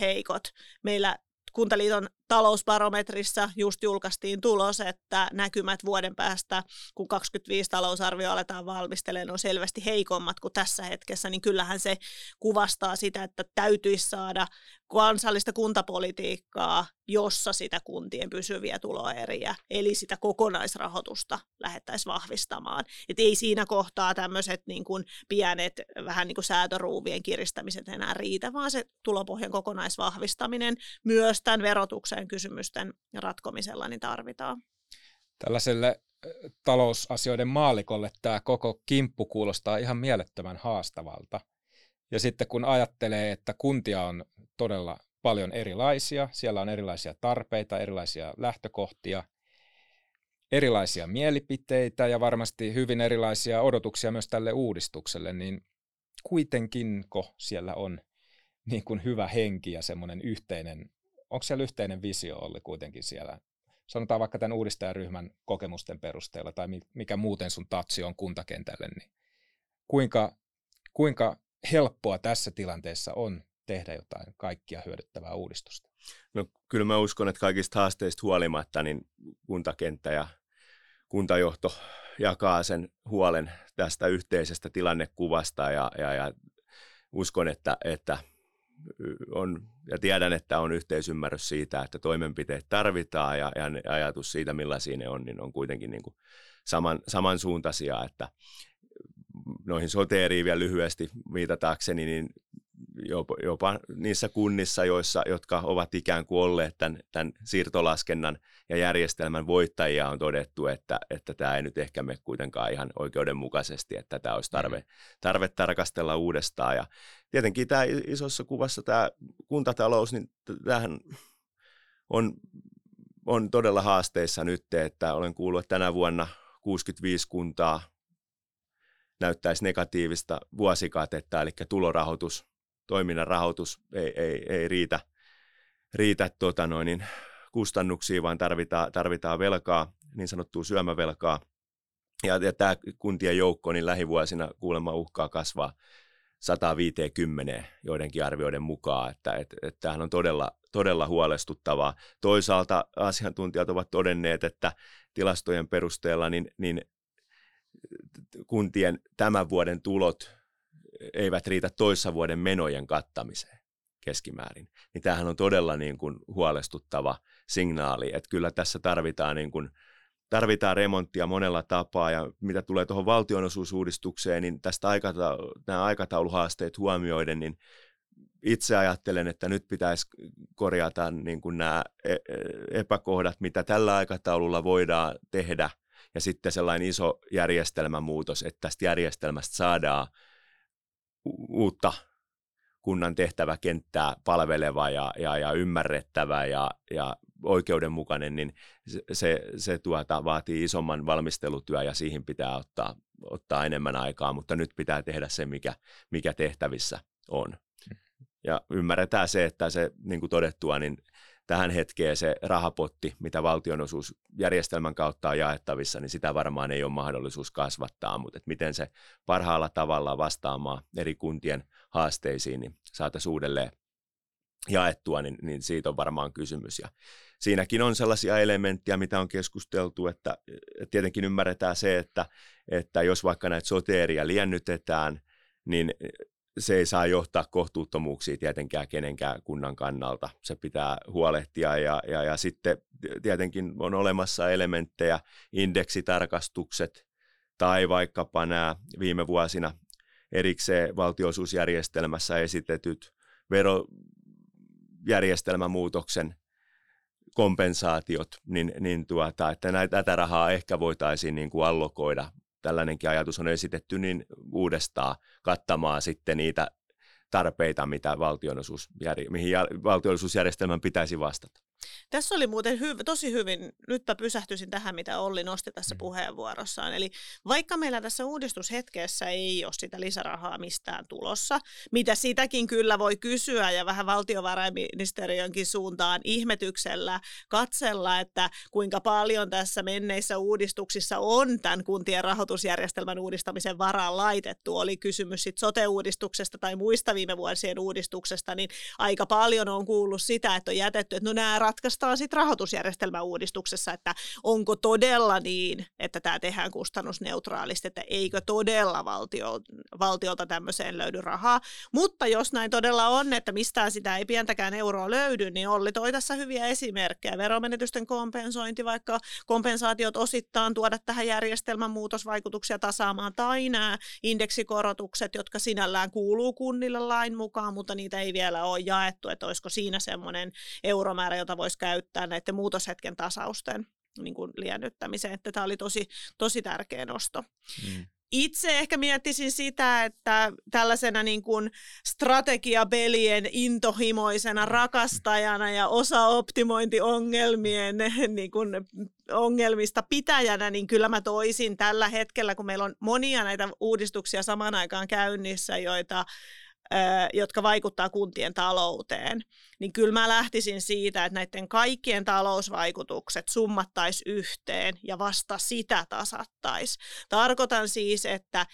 [0.00, 0.42] heikot.
[0.82, 1.18] Meillä
[1.52, 6.62] Kuntaliiton talousbarometrissa just julkaistiin tulos, että näkymät vuoden päästä,
[6.94, 11.96] kun 25 talousarvio aletaan valmistelemaan, on selvästi heikommat kuin tässä hetkessä, niin kyllähän se
[12.40, 14.46] kuvastaa sitä, että täytyisi saada
[14.88, 22.84] kansallista kuntapolitiikkaa, jossa sitä kuntien pysyviä tuloeriä, eli sitä kokonaisrahoitusta lähettäisiin vahvistamaan.
[23.08, 28.52] Et ei siinä kohtaa tämmöiset niin kuin pienet vähän niin kuin säätöruuvien kiristämiset enää riitä,
[28.52, 34.62] vaan se tulopohjan kokonaisvahvistaminen myös tämän verotuksen kysymysten ratkomisella niin tarvitaan.
[35.38, 36.00] Tällaiselle
[36.64, 41.40] talousasioiden maalikolle tämä koko kimppu kuulostaa ihan mielettömän haastavalta.
[42.10, 44.24] Ja sitten kun ajattelee, että kuntia on
[44.56, 49.24] todella paljon erilaisia, siellä on erilaisia tarpeita, erilaisia lähtökohtia,
[50.52, 55.64] erilaisia mielipiteitä ja varmasti hyvin erilaisia odotuksia myös tälle uudistukselle, niin
[56.22, 58.00] kuitenkinko siellä on
[58.64, 60.90] niin kuin hyvä henki ja semmoinen yhteinen,
[61.30, 63.38] onko siellä yhteinen visio ollut kuitenkin siellä,
[63.86, 69.10] sanotaan vaikka tämän uudistajaryhmän kokemusten perusteella tai mikä muuten sun tatsi on kuntakentälle, niin
[69.88, 70.36] kuinka,
[70.92, 71.36] kuinka
[71.72, 75.90] helppoa tässä tilanteessa on tehdä jotain kaikkia hyödyttävää uudistusta?
[76.34, 79.06] No kyllä mä uskon, että kaikista haasteista huolimatta niin
[79.46, 80.28] kuntakenttä ja
[81.08, 81.74] kuntajohto
[82.18, 86.32] jakaa sen huolen tästä yhteisestä tilannekuvasta ja, ja, ja
[87.12, 88.18] uskon, että, että
[89.34, 94.96] on, ja tiedän, että on yhteisymmärrys siitä, että toimenpiteet tarvitaan ja, ja ajatus siitä, millaisia
[94.96, 96.14] ne on, niin on kuitenkin niin kuin
[96.66, 98.28] saman, samansuuntaisia, että
[99.66, 102.28] noihin soteeriin vielä lyhyesti viitatakseni, niin
[103.08, 108.38] jopa, jopa niissä kunnissa, joissa, jotka ovat ikään kuin olleet tämän, tämän siirtolaskennan
[108.68, 113.96] ja järjestelmän voittajia, on todettu, että, että tämä ei nyt ehkä mene kuitenkaan ihan oikeudenmukaisesti,
[113.96, 114.84] että tämä olisi tarve,
[115.20, 116.76] tarve tarkastella uudestaan.
[116.76, 116.86] Ja
[117.30, 119.10] tietenkin tämä isossa kuvassa tämä
[119.48, 120.30] kuntatalous, niin
[120.64, 121.00] tämähän
[122.10, 122.32] on,
[123.26, 126.26] on todella haasteissa nyt, että olen kuullut, että tänä vuonna
[126.60, 127.80] 65 kuntaa
[129.20, 132.47] näyttäisi negatiivista vuosikatetta, eli tulorahoitus,
[132.88, 135.00] toiminnan rahoitus ei, ei, ei riitä,
[135.94, 137.04] riitä tota noin, niin
[137.52, 141.40] kustannuksiin, vaan tarvitaan, tarvitaan velkaa, niin sanottua syömävelkaa.
[142.24, 145.72] Ja, ja tämä kuntien joukko niin lähivuosina kuulemma uhkaa kasvaa
[146.40, 151.94] 150 joidenkin arvioiden mukaan, että et, et tämähän on todella, todella huolestuttavaa.
[152.20, 154.72] Toisaalta asiantuntijat ovat todenneet, että
[155.14, 156.82] tilastojen perusteella niin, niin
[158.46, 160.38] kuntien tämän vuoden tulot
[161.14, 163.58] eivät riitä toissa vuoden menojen kattamiseen
[164.00, 164.68] keskimäärin.
[164.94, 169.70] Niin tämähän on todella niin kuin huolestuttava signaali, että kyllä tässä tarvitaan, niin kuin,
[170.30, 177.40] tarvitaan remonttia monella tapaa ja mitä tulee tuohon valtionosuusuudistukseen, niin tästä aikata- nämä aikatauluhaasteet huomioiden,
[177.40, 177.58] niin
[178.42, 180.06] itse ajattelen, että nyt pitäisi
[180.54, 182.18] korjata niin kuin nämä e-, e-,
[182.70, 185.70] epäkohdat, mitä tällä aikataululla voidaan tehdä–
[186.14, 190.06] ja sitten sellainen iso järjestelmämuutos, että tästä järjestelmästä saadaan
[191.48, 191.92] uutta
[192.82, 198.54] kunnan tehtäväkenttää palveleva ja, ja, ja ymmärrettävä ja, ja oikeudenmukainen, niin
[198.86, 204.56] se, se, se tuota, vaatii isomman valmistelutyö ja siihen pitää ottaa, ottaa enemmän aikaa, mutta
[204.56, 205.74] nyt pitää tehdä se, mikä,
[206.10, 207.48] mikä tehtävissä on.
[207.50, 207.96] Mm.
[208.44, 210.96] Ja ymmärretään se, että se, niin kuin todettua, niin
[211.48, 217.50] tähän hetkeen se rahapotti, mitä valtionosuusjärjestelmän kautta on jaettavissa, niin sitä varmaan ei ole mahdollisuus
[217.50, 218.88] kasvattaa, mutta miten se
[219.26, 223.72] parhaalla tavalla vastaamaan eri kuntien haasteisiin, niin saataisiin uudelleen
[224.68, 226.78] jaettua, niin, niin siitä on varmaan kysymys.
[226.78, 226.88] Ja
[227.38, 230.38] siinäkin on sellaisia elementtejä, mitä on keskusteltu, että
[230.90, 232.26] tietenkin ymmärretään se, että,
[232.70, 235.20] että jos vaikka näitä soteeria liennytetään,
[235.64, 235.94] niin
[236.58, 240.28] se ei saa johtaa kohtuuttomuuksia tietenkään kenenkään kunnan kannalta.
[240.42, 242.78] Se pitää huolehtia ja, ja, ja sitten
[243.22, 245.20] tietenkin on olemassa elementtejä,
[245.52, 247.06] indeksitarkastukset
[247.58, 249.72] tai vaikkapa nämä viime vuosina
[250.32, 253.14] erikseen valtiosuusjärjestelmässä esitetyt
[253.50, 256.34] verojärjestelmämuutoksen
[257.34, 262.32] kompensaatiot, niin, niin tuota, että näitä, tätä rahaa ehkä voitaisiin niin kuin allokoida
[262.62, 266.70] tällainenkin ajatus on esitetty, niin uudestaan kattamaan sitten niitä
[267.30, 268.88] tarpeita, mitä valtionosuus,
[269.30, 269.52] mihin
[269.84, 271.60] valtionosuusjärjestelmän pitäisi vastata.
[272.10, 275.98] Tässä oli muuten hyv- tosi hyvin, nyt pysähtyisin tähän, mitä Olli nosti tässä mm.
[275.98, 276.94] puheenvuorossaan.
[276.94, 277.10] Eli
[277.46, 281.58] vaikka meillä tässä uudistushetkessä ei ole sitä lisärahaa mistään tulossa,
[281.92, 289.82] mitä sitäkin kyllä voi kysyä ja vähän valtiovarainministeriönkin suuntaan ihmetyksellä katsella, että kuinka paljon tässä
[289.82, 294.76] menneissä uudistuksissa on tämän kuntien rahoitusjärjestelmän uudistamisen varaan laitettu.
[294.76, 300.56] Oli kysymys sitten sote-uudistuksesta tai muista viime vuosien uudistuksesta, niin aika paljon on kuullut sitä,
[300.56, 306.20] että on jätetty, että no nämä ratkaistaan sitten rahoitusjärjestelmän uudistuksessa, että onko todella niin, että
[306.20, 309.60] tämä tehdään kustannusneutraalisti, että eikö todella valtio,
[309.98, 311.60] valtiolta tämmöiseen löydy rahaa.
[311.92, 316.12] Mutta jos näin todella on, että mistään sitä ei pientäkään euroa löydy, niin Olli toi
[316.12, 317.38] tässä hyviä esimerkkejä.
[317.38, 326.10] Veromenetysten kompensointi, vaikka kompensaatiot osittain tuoda tähän järjestelmän muutosvaikutuksia tasaamaan, tai nämä indeksikorotukset, jotka sinällään
[326.10, 330.52] kuuluu kunnille lain mukaan, mutta niitä ei vielä ole jaettu, että olisiko siinä semmoinen
[330.84, 333.86] euromäärä, jota voisi käyttää näiden muutoshetken tasausten
[334.22, 337.44] niin kuin liennyttämiseen, että tämä oli tosi, tosi tärkeä nosto.
[337.86, 338.06] Mm.
[338.30, 341.70] Itse ehkä miettisin sitä, että tällaisena niin kuin
[342.06, 347.96] strategiapelien intohimoisena rakastajana ja osa-optimointiongelmien
[348.28, 348.68] niin kuin
[349.32, 354.74] ongelmista pitäjänä, niin kyllä mä toisin tällä hetkellä, kun meillä on monia näitä uudistuksia samaan
[354.74, 356.24] aikaan käynnissä, joita
[357.32, 359.40] jotka vaikuttaa kuntien talouteen,
[359.78, 366.98] niin kyllä mä lähtisin siitä, että näiden kaikkien talousvaikutukset summattaisi yhteen ja vasta sitä tasattaisi.
[367.28, 368.66] Tarkoitan siis, että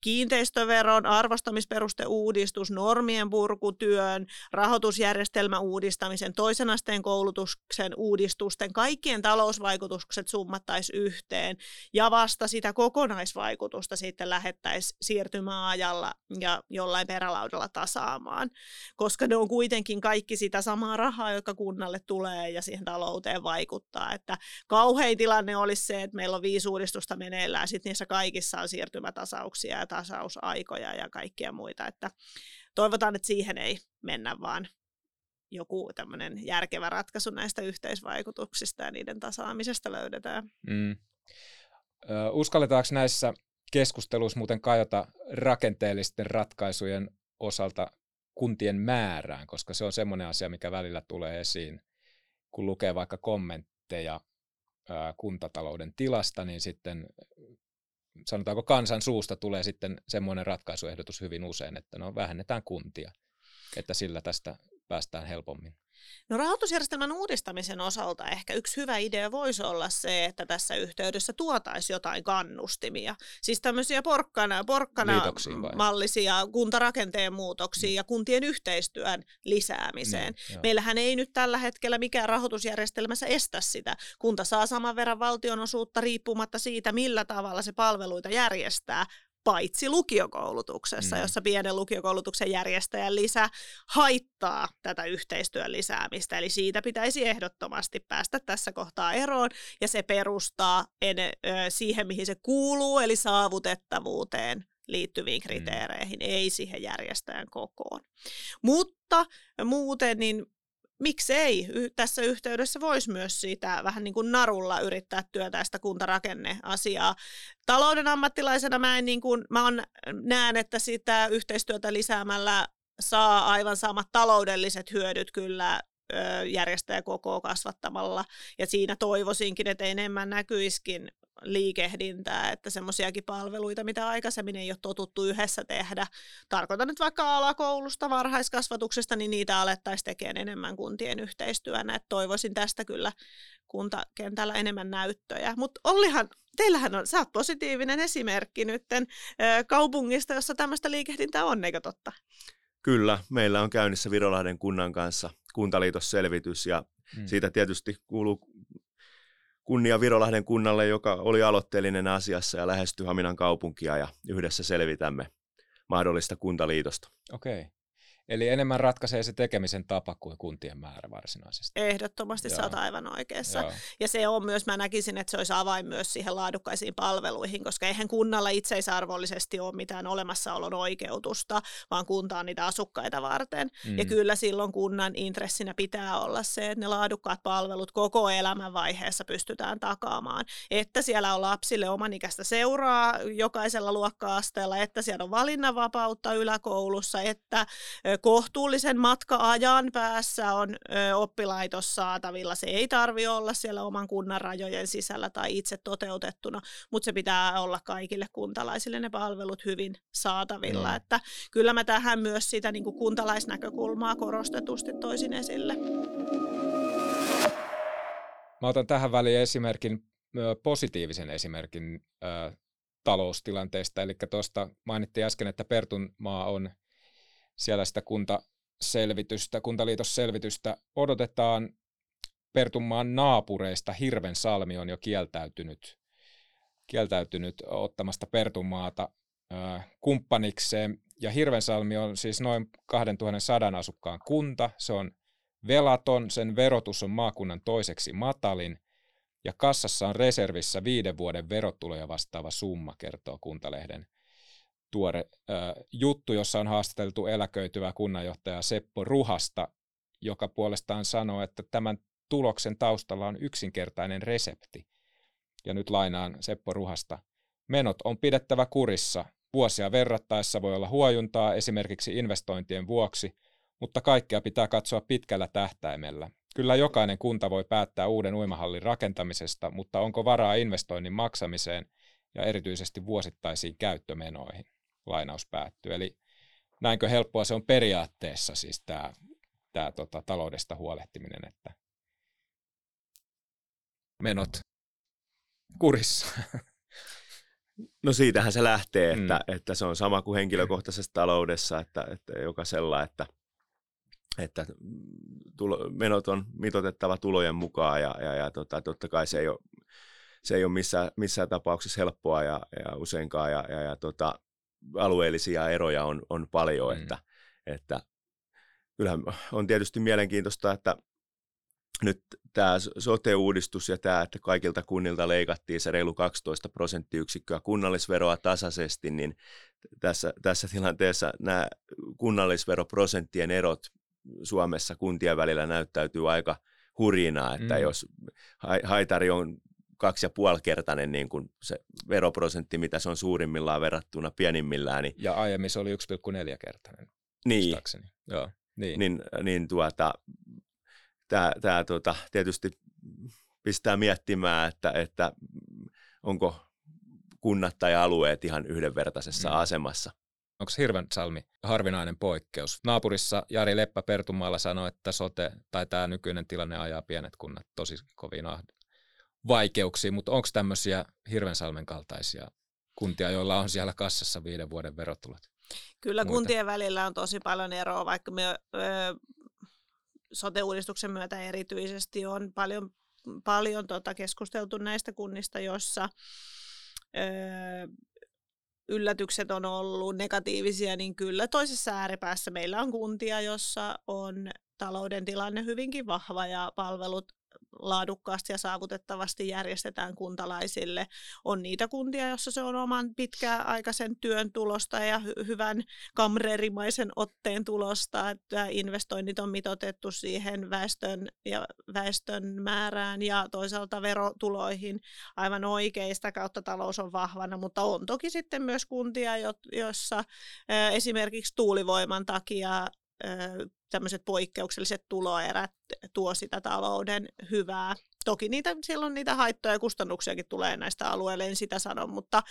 [0.00, 11.56] kiinteistöveron arvostamisperusteuudistus, normien purkutyön, rahoitusjärjestelmän uudistamisen, toisen asteen koulutuksen uudistusten, kaikkien talousvaikutukset summattaisi yhteen
[11.92, 18.50] ja vasta sitä kokonaisvaikutusta sitten lähettäisiin siirtymäajalla ja jollain perälaudalla tasaamaan,
[18.96, 24.14] koska ne on kuitenkin kaikki sitä samaa rahaa, joka kunnalle tulee ja siihen talouteen vaikuttaa.
[24.14, 28.68] Että kauhein tilanne olisi se, että meillä on viisi uudistusta meneillään, sitten niissä kaikissa on
[28.68, 32.10] siirtymätasa tasauksia ja tasausaikoja ja kaikkia muita, että
[32.74, 34.68] toivotaan, että siihen ei mennä, vaan
[35.50, 40.50] joku tämmöinen järkevä ratkaisu näistä yhteisvaikutuksista ja niiden tasaamisesta löydetään.
[40.66, 40.96] Mm.
[42.32, 43.34] Uskalletaanko näissä
[43.72, 47.90] keskusteluissa muuten kajota rakenteellisten ratkaisujen osalta
[48.34, 51.80] kuntien määrään, koska se on semmoinen asia, mikä välillä tulee esiin,
[52.50, 54.20] kun lukee vaikka kommentteja
[55.16, 57.06] kuntatalouden tilasta, niin sitten
[58.26, 63.12] sanotaanko kansan suusta tulee sitten semmoinen ratkaisuehdotus hyvin usein, että no vähennetään kuntia,
[63.76, 64.56] että sillä tästä
[64.88, 65.74] päästään helpommin.
[66.28, 71.94] No rahoitusjärjestelmän uudistamisen osalta ehkä yksi hyvä idea voisi olla se, että tässä yhteydessä tuotaisiin
[71.94, 73.14] jotain kannustimia.
[73.42, 75.32] Siis tämmöisiä porkkana, porkkana
[75.76, 77.94] mallisia kuntarakenteen muutoksia mm.
[77.94, 80.34] ja kuntien yhteistyön lisäämiseen.
[80.54, 83.96] Mm, Meillähän ei nyt tällä hetkellä mikään rahoitusjärjestelmässä estä sitä.
[84.18, 89.06] Kunta saa saman verran valtionosuutta riippumatta siitä, millä tavalla se palveluita järjestää,
[89.44, 91.22] paitsi lukiokoulutuksessa, mm.
[91.22, 93.48] jossa pienen lukiokoulutuksen järjestäjän lisä
[93.88, 96.38] haittaa tätä yhteistyön lisäämistä.
[96.38, 99.50] Eli siitä pitäisi ehdottomasti päästä tässä kohtaa eroon,
[99.80, 101.30] ja se perustaa en, ö,
[101.68, 105.48] siihen, mihin se kuuluu, eli saavutettavuuteen liittyviin mm.
[105.48, 106.26] kriteereihin, mm.
[106.26, 108.00] ei siihen järjestäjän kokoon.
[108.62, 109.26] Mutta
[109.64, 110.46] muuten niin
[111.00, 117.16] miksei tässä yhteydessä voisi myös siitä vähän niin kuin narulla yrittää työtä sitä kuntarakenneasiaa.
[117.66, 119.82] Talouden ammattilaisena mä, en niin kuin, mä on,
[120.12, 122.68] näen, että sitä yhteistyötä lisäämällä
[123.00, 125.80] saa aivan samat taloudelliset hyödyt kyllä
[126.50, 128.24] järjestäjäkokoa kasvattamalla.
[128.58, 131.08] Ja siinä toivoisinkin, että enemmän näkyiskin
[131.42, 136.06] liikehdintää, että semmoisiakin palveluita, mitä aikaisemmin ei ole totuttu yhdessä tehdä.
[136.48, 141.94] Tarkoitan nyt vaikka alakoulusta, varhaiskasvatuksesta, niin niitä alettaisiin tekemään enemmän kuntien yhteistyönä.
[141.94, 143.12] Että toivoisin tästä kyllä
[143.68, 145.54] kuntakentällä enemmän näyttöjä.
[145.56, 149.06] Mutta Ollihan, teillähän on, sä oot positiivinen esimerkki nytten
[149.68, 152.12] kaupungista, jossa tämmöistä liikehdintää on, eikö totta?
[152.82, 156.84] Kyllä, meillä on käynnissä Virolahden kunnan kanssa kuntaliitosselvitys ja
[157.16, 157.26] hmm.
[157.26, 158.40] siitä tietysti kuuluu
[159.70, 165.26] kunnia Virolahden kunnalle, joka oli aloitteellinen asiassa ja lähestyi Haminan kaupunkia ja yhdessä selvitämme
[165.88, 167.08] mahdollista kuntaliitosta.
[167.32, 167.60] Okei.
[167.60, 167.70] Okay.
[168.30, 171.80] Eli enemmän ratkaisee se tekemisen tapa kuin kuntien määrä varsinaisesti.
[171.80, 172.56] Ehdottomasti Joo.
[172.56, 173.58] sä oot aivan oikeassa.
[173.58, 173.72] Joo.
[174.00, 177.86] Ja se on myös, mä näkisin, että se olisi avain myös siihen laadukkaisiin palveluihin, koska
[177.86, 183.68] eihän kunnalla itseisarvollisesti ole mitään olemassaolon oikeutusta, vaan kunta on niitä asukkaita varten.
[183.86, 183.98] Mm.
[183.98, 189.24] Ja kyllä silloin kunnan intressinä pitää olla se, että ne laadukkaat palvelut koko elämän vaiheessa
[189.24, 190.44] pystytään takaamaan.
[190.70, 197.66] Että siellä on lapsille omanikäistä seuraa jokaisella luokka-asteella, että siellä on valinnanvapautta yläkoulussa, että
[198.22, 200.76] kohtuullisen matka-ajan päässä on
[201.14, 202.54] oppilaitos saatavilla.
[202.54, 207.60] Se ei tarvi olla siellä oman kunnan rajojen sisällä tai itse toteutettuna, mutta se pitää
[207.60, 210.88] olla kaikille kuntalaisille ne palvelut hyvin saatavilla.
[210.88, 210.96] Mm.
[210.96, 215.76] Että kyllä mä tähän myös sitä niin kuin kuntalaisnäkökulmaa korostetusti toisin esille.
[218.60, 220.04] Mä otan tähän väliin esimerkin,
[220.62, 222.56] positiivisen esimerkin äh,
[223.04, 224.02] taloustilanteesta.
[224.02, 226.70] Eli tuosta mainittiin äsken, että Pertunmaa on
[227.60, 231.68] siellä sitä kuntaselvitystä, kuntaliitosselvitystä odotetaan.
[232.52, 235.98] Pertunmaan naapureista Hirvensalmi on jo kieltäytynyt,
[236.86, 239.08] kieltäytynyt ottamasta Pertunmaata
[240.00, 241.02] kumppanikseen.
[241.22, 244.70] Ja Hirvensalmi on siis noin 2100 asukkaan kunta.
[244.78, 245.10] Se on
[245.66, 248.78] velaton, sen verotus on maakunnan toiseksi matalin
[249.44, 254.06] ja kassassa on reservissä viiden vuoden verotuloja vastaava summa, kertoo Kuntalehden
[254.90, 255.18] tuore
[255.50, 255.56] äh,
[255.92, 259.68] juttu, jossa on haastateltu eläköityvää kunnanjohtajaa Seppo Ruhasta,
[260.20, 261.98] joka puolestaan sanoo, että tämän
[262.28, 264.86] tuloksen taustalla on yksinkertainen resepti.
[265.66, 267.18] Ja nyt lainaan Seppo Ruhasta.
[267.68, 269.24] Menot on pidettävä kurissa.
[269.52, 273.36] Vuosia verrattaessa voi olla huojuntaa esimerkiksi investointien vuoksi,
[273.80, 276.30] mutta kaikkea pitää katsoa pitkällä tähtäimellä.
[276.56, 281.86] Kyllä jokainen kunta voi päättää uuden uimahallin rakentamisesta, mutta onko varaa investoinnin maksamiseen
[282.34, 284.64] ja erityisesti vuosittaisiin käyttömenoihin?
[285.06, 285.94] Lainaus päättyy.
[285.94, 286.16] Eli
[286.80, 289.12] näinkö helppoa se on periaatteessa siis tämä,
[289.72, 291.74] tämä tota, taloudesta huolehtiminen, että
[294.22, 294.58] menot
[295.78, 296.26] kurissa.
[298.02, 299.54] No siitähän se lähtee, että, mm.
[299.54, 303.26] että se on sama kuin henkilökohtaisessa taloudessa, että, että jokaisella, että–
[304.38, 304.66] että
[305.56, 309.58] tulo, menot on mitotettava tulojen mukaan ja, ja, ja tota, totta kai se ei ole,
[310.44, 314.40] se ei ole missään, missään tapauksessa helppoa ja, ja useinkaan ja, ja, ja tota,
[314.96, 317.02] alueellisia eroja on, on paljon, mm.
[317.02, 317.18] että,
[317.66, 318.00] että
[318.96, 320.96] kyllähän on tietysti mielenkiintoista, että
[322.02, 329.10] nyt tämä sote-uudistus ja tämä, että kaikilta kunnilta leikattiin se reilu 12 prosenttiyksikköä kunnallisveroa tasaisesti,
[329.10, 329.36] niin
[330.00, 331.68] tässä, tässä tilanteessa nämä
[332.18, 333.86] kunnallisveroprosenttien erot
[334.42, 336.56] Suomessa kuntien välillä näyttäytyy aika
[336.98, 337.80] hurjina, että mm.
[337.80, 338.06] jos
[338.84, 339.56] haitari on
[340.00, 341.76] kaksi ja puoli kertainen niin kuin se
[342.08, 345.02] veroprosentti, mitä se on suurimmillaan verrattuna pienimmillään.
[345.02, 345.96] Niin, ja aiemmin se oli 1,4
[346.64, 347.10] kertainen.
[347.44, 347.76] Niin,
[348.26, 348.98] Joo, niin.
[348.98, 350.14] niin, niin tuota,
[351.28, 352.70] tämä, tämä tuota, tietysti
[353.62, 355.32] pistää miettimään, että, että
[356.22, 356.66] onko
[357.40, 359.56] kunnat tai alueet ihan yhdenvertaisessa mm.
[359.56, 360.10] asemassa
[360.60, 362.80] Onko Hirvensalmi harvinainen poikkeus?
[362.84, 367.94] Naapurissa Jari Leppä Pertumaalla sanoi, että sote tai tämä nykyinen tilanne ajaa pienet kunnat tosi
[368.14, 368.46] kovin
[369.46, 372.50] vaikeuksiin, mutta onko tämmöisiä Hirvensalmen kaltaisia
[372.94, 375.40] kuntia, joilla on siellä kassassa viiden vuoden verotulot?
[376.00, 376.34] Kyllä Muita.
[376.34, 378.58] kuntien välillä on tosi paljon eroa, vaikka me ö,
[380.32, 382.90] sote-uudistuksen myötä erityisesti on paljon,
[383.44, 386.08] paljon tota keskusteltu näistä kunnista, joissa
[388.88, 395.64] yllätykset on ollut negatiivisia, niin kyllä toisessa ääripäässä meillä on kuntia, jossa on talouden tilanne
[395.64, 397.32] hyvinkin vahva ja palvelut
[397.78, 401.06] laadukkaasti ja saavutettavasti järjestetään kuntalaisille.
[401.44, 405.82] On niitä kuntia, joissa se on oman pitkäaikaisen työn tulosta ja hy- hyvän
[406.14, 415.00] kamreerimaisen otteen tulosta, että investoinnit on mitotettu siihen väestön, ja väestön määrään ja toisaalta verotuloihin
[415.36, 416.14] aivan oikein.
[416.14, 419.32] Sitä kautta talous on vahvana, mutta on toki sitten myös kuntia,
[419.72, 420.24] joissa
[420.92, 422.86] esimerkiksi tuulivoiman takia
[423.90, 425.72] tämmöiset poikkeukselliset tuloerät
[426.14, 431.56] tuo sitä talouden hyvää Toki niitä, silloin niitä haittoja ja kustannuksiakin tulee näistä alueille, en
[431.56, 432.42] sitä sano, mutta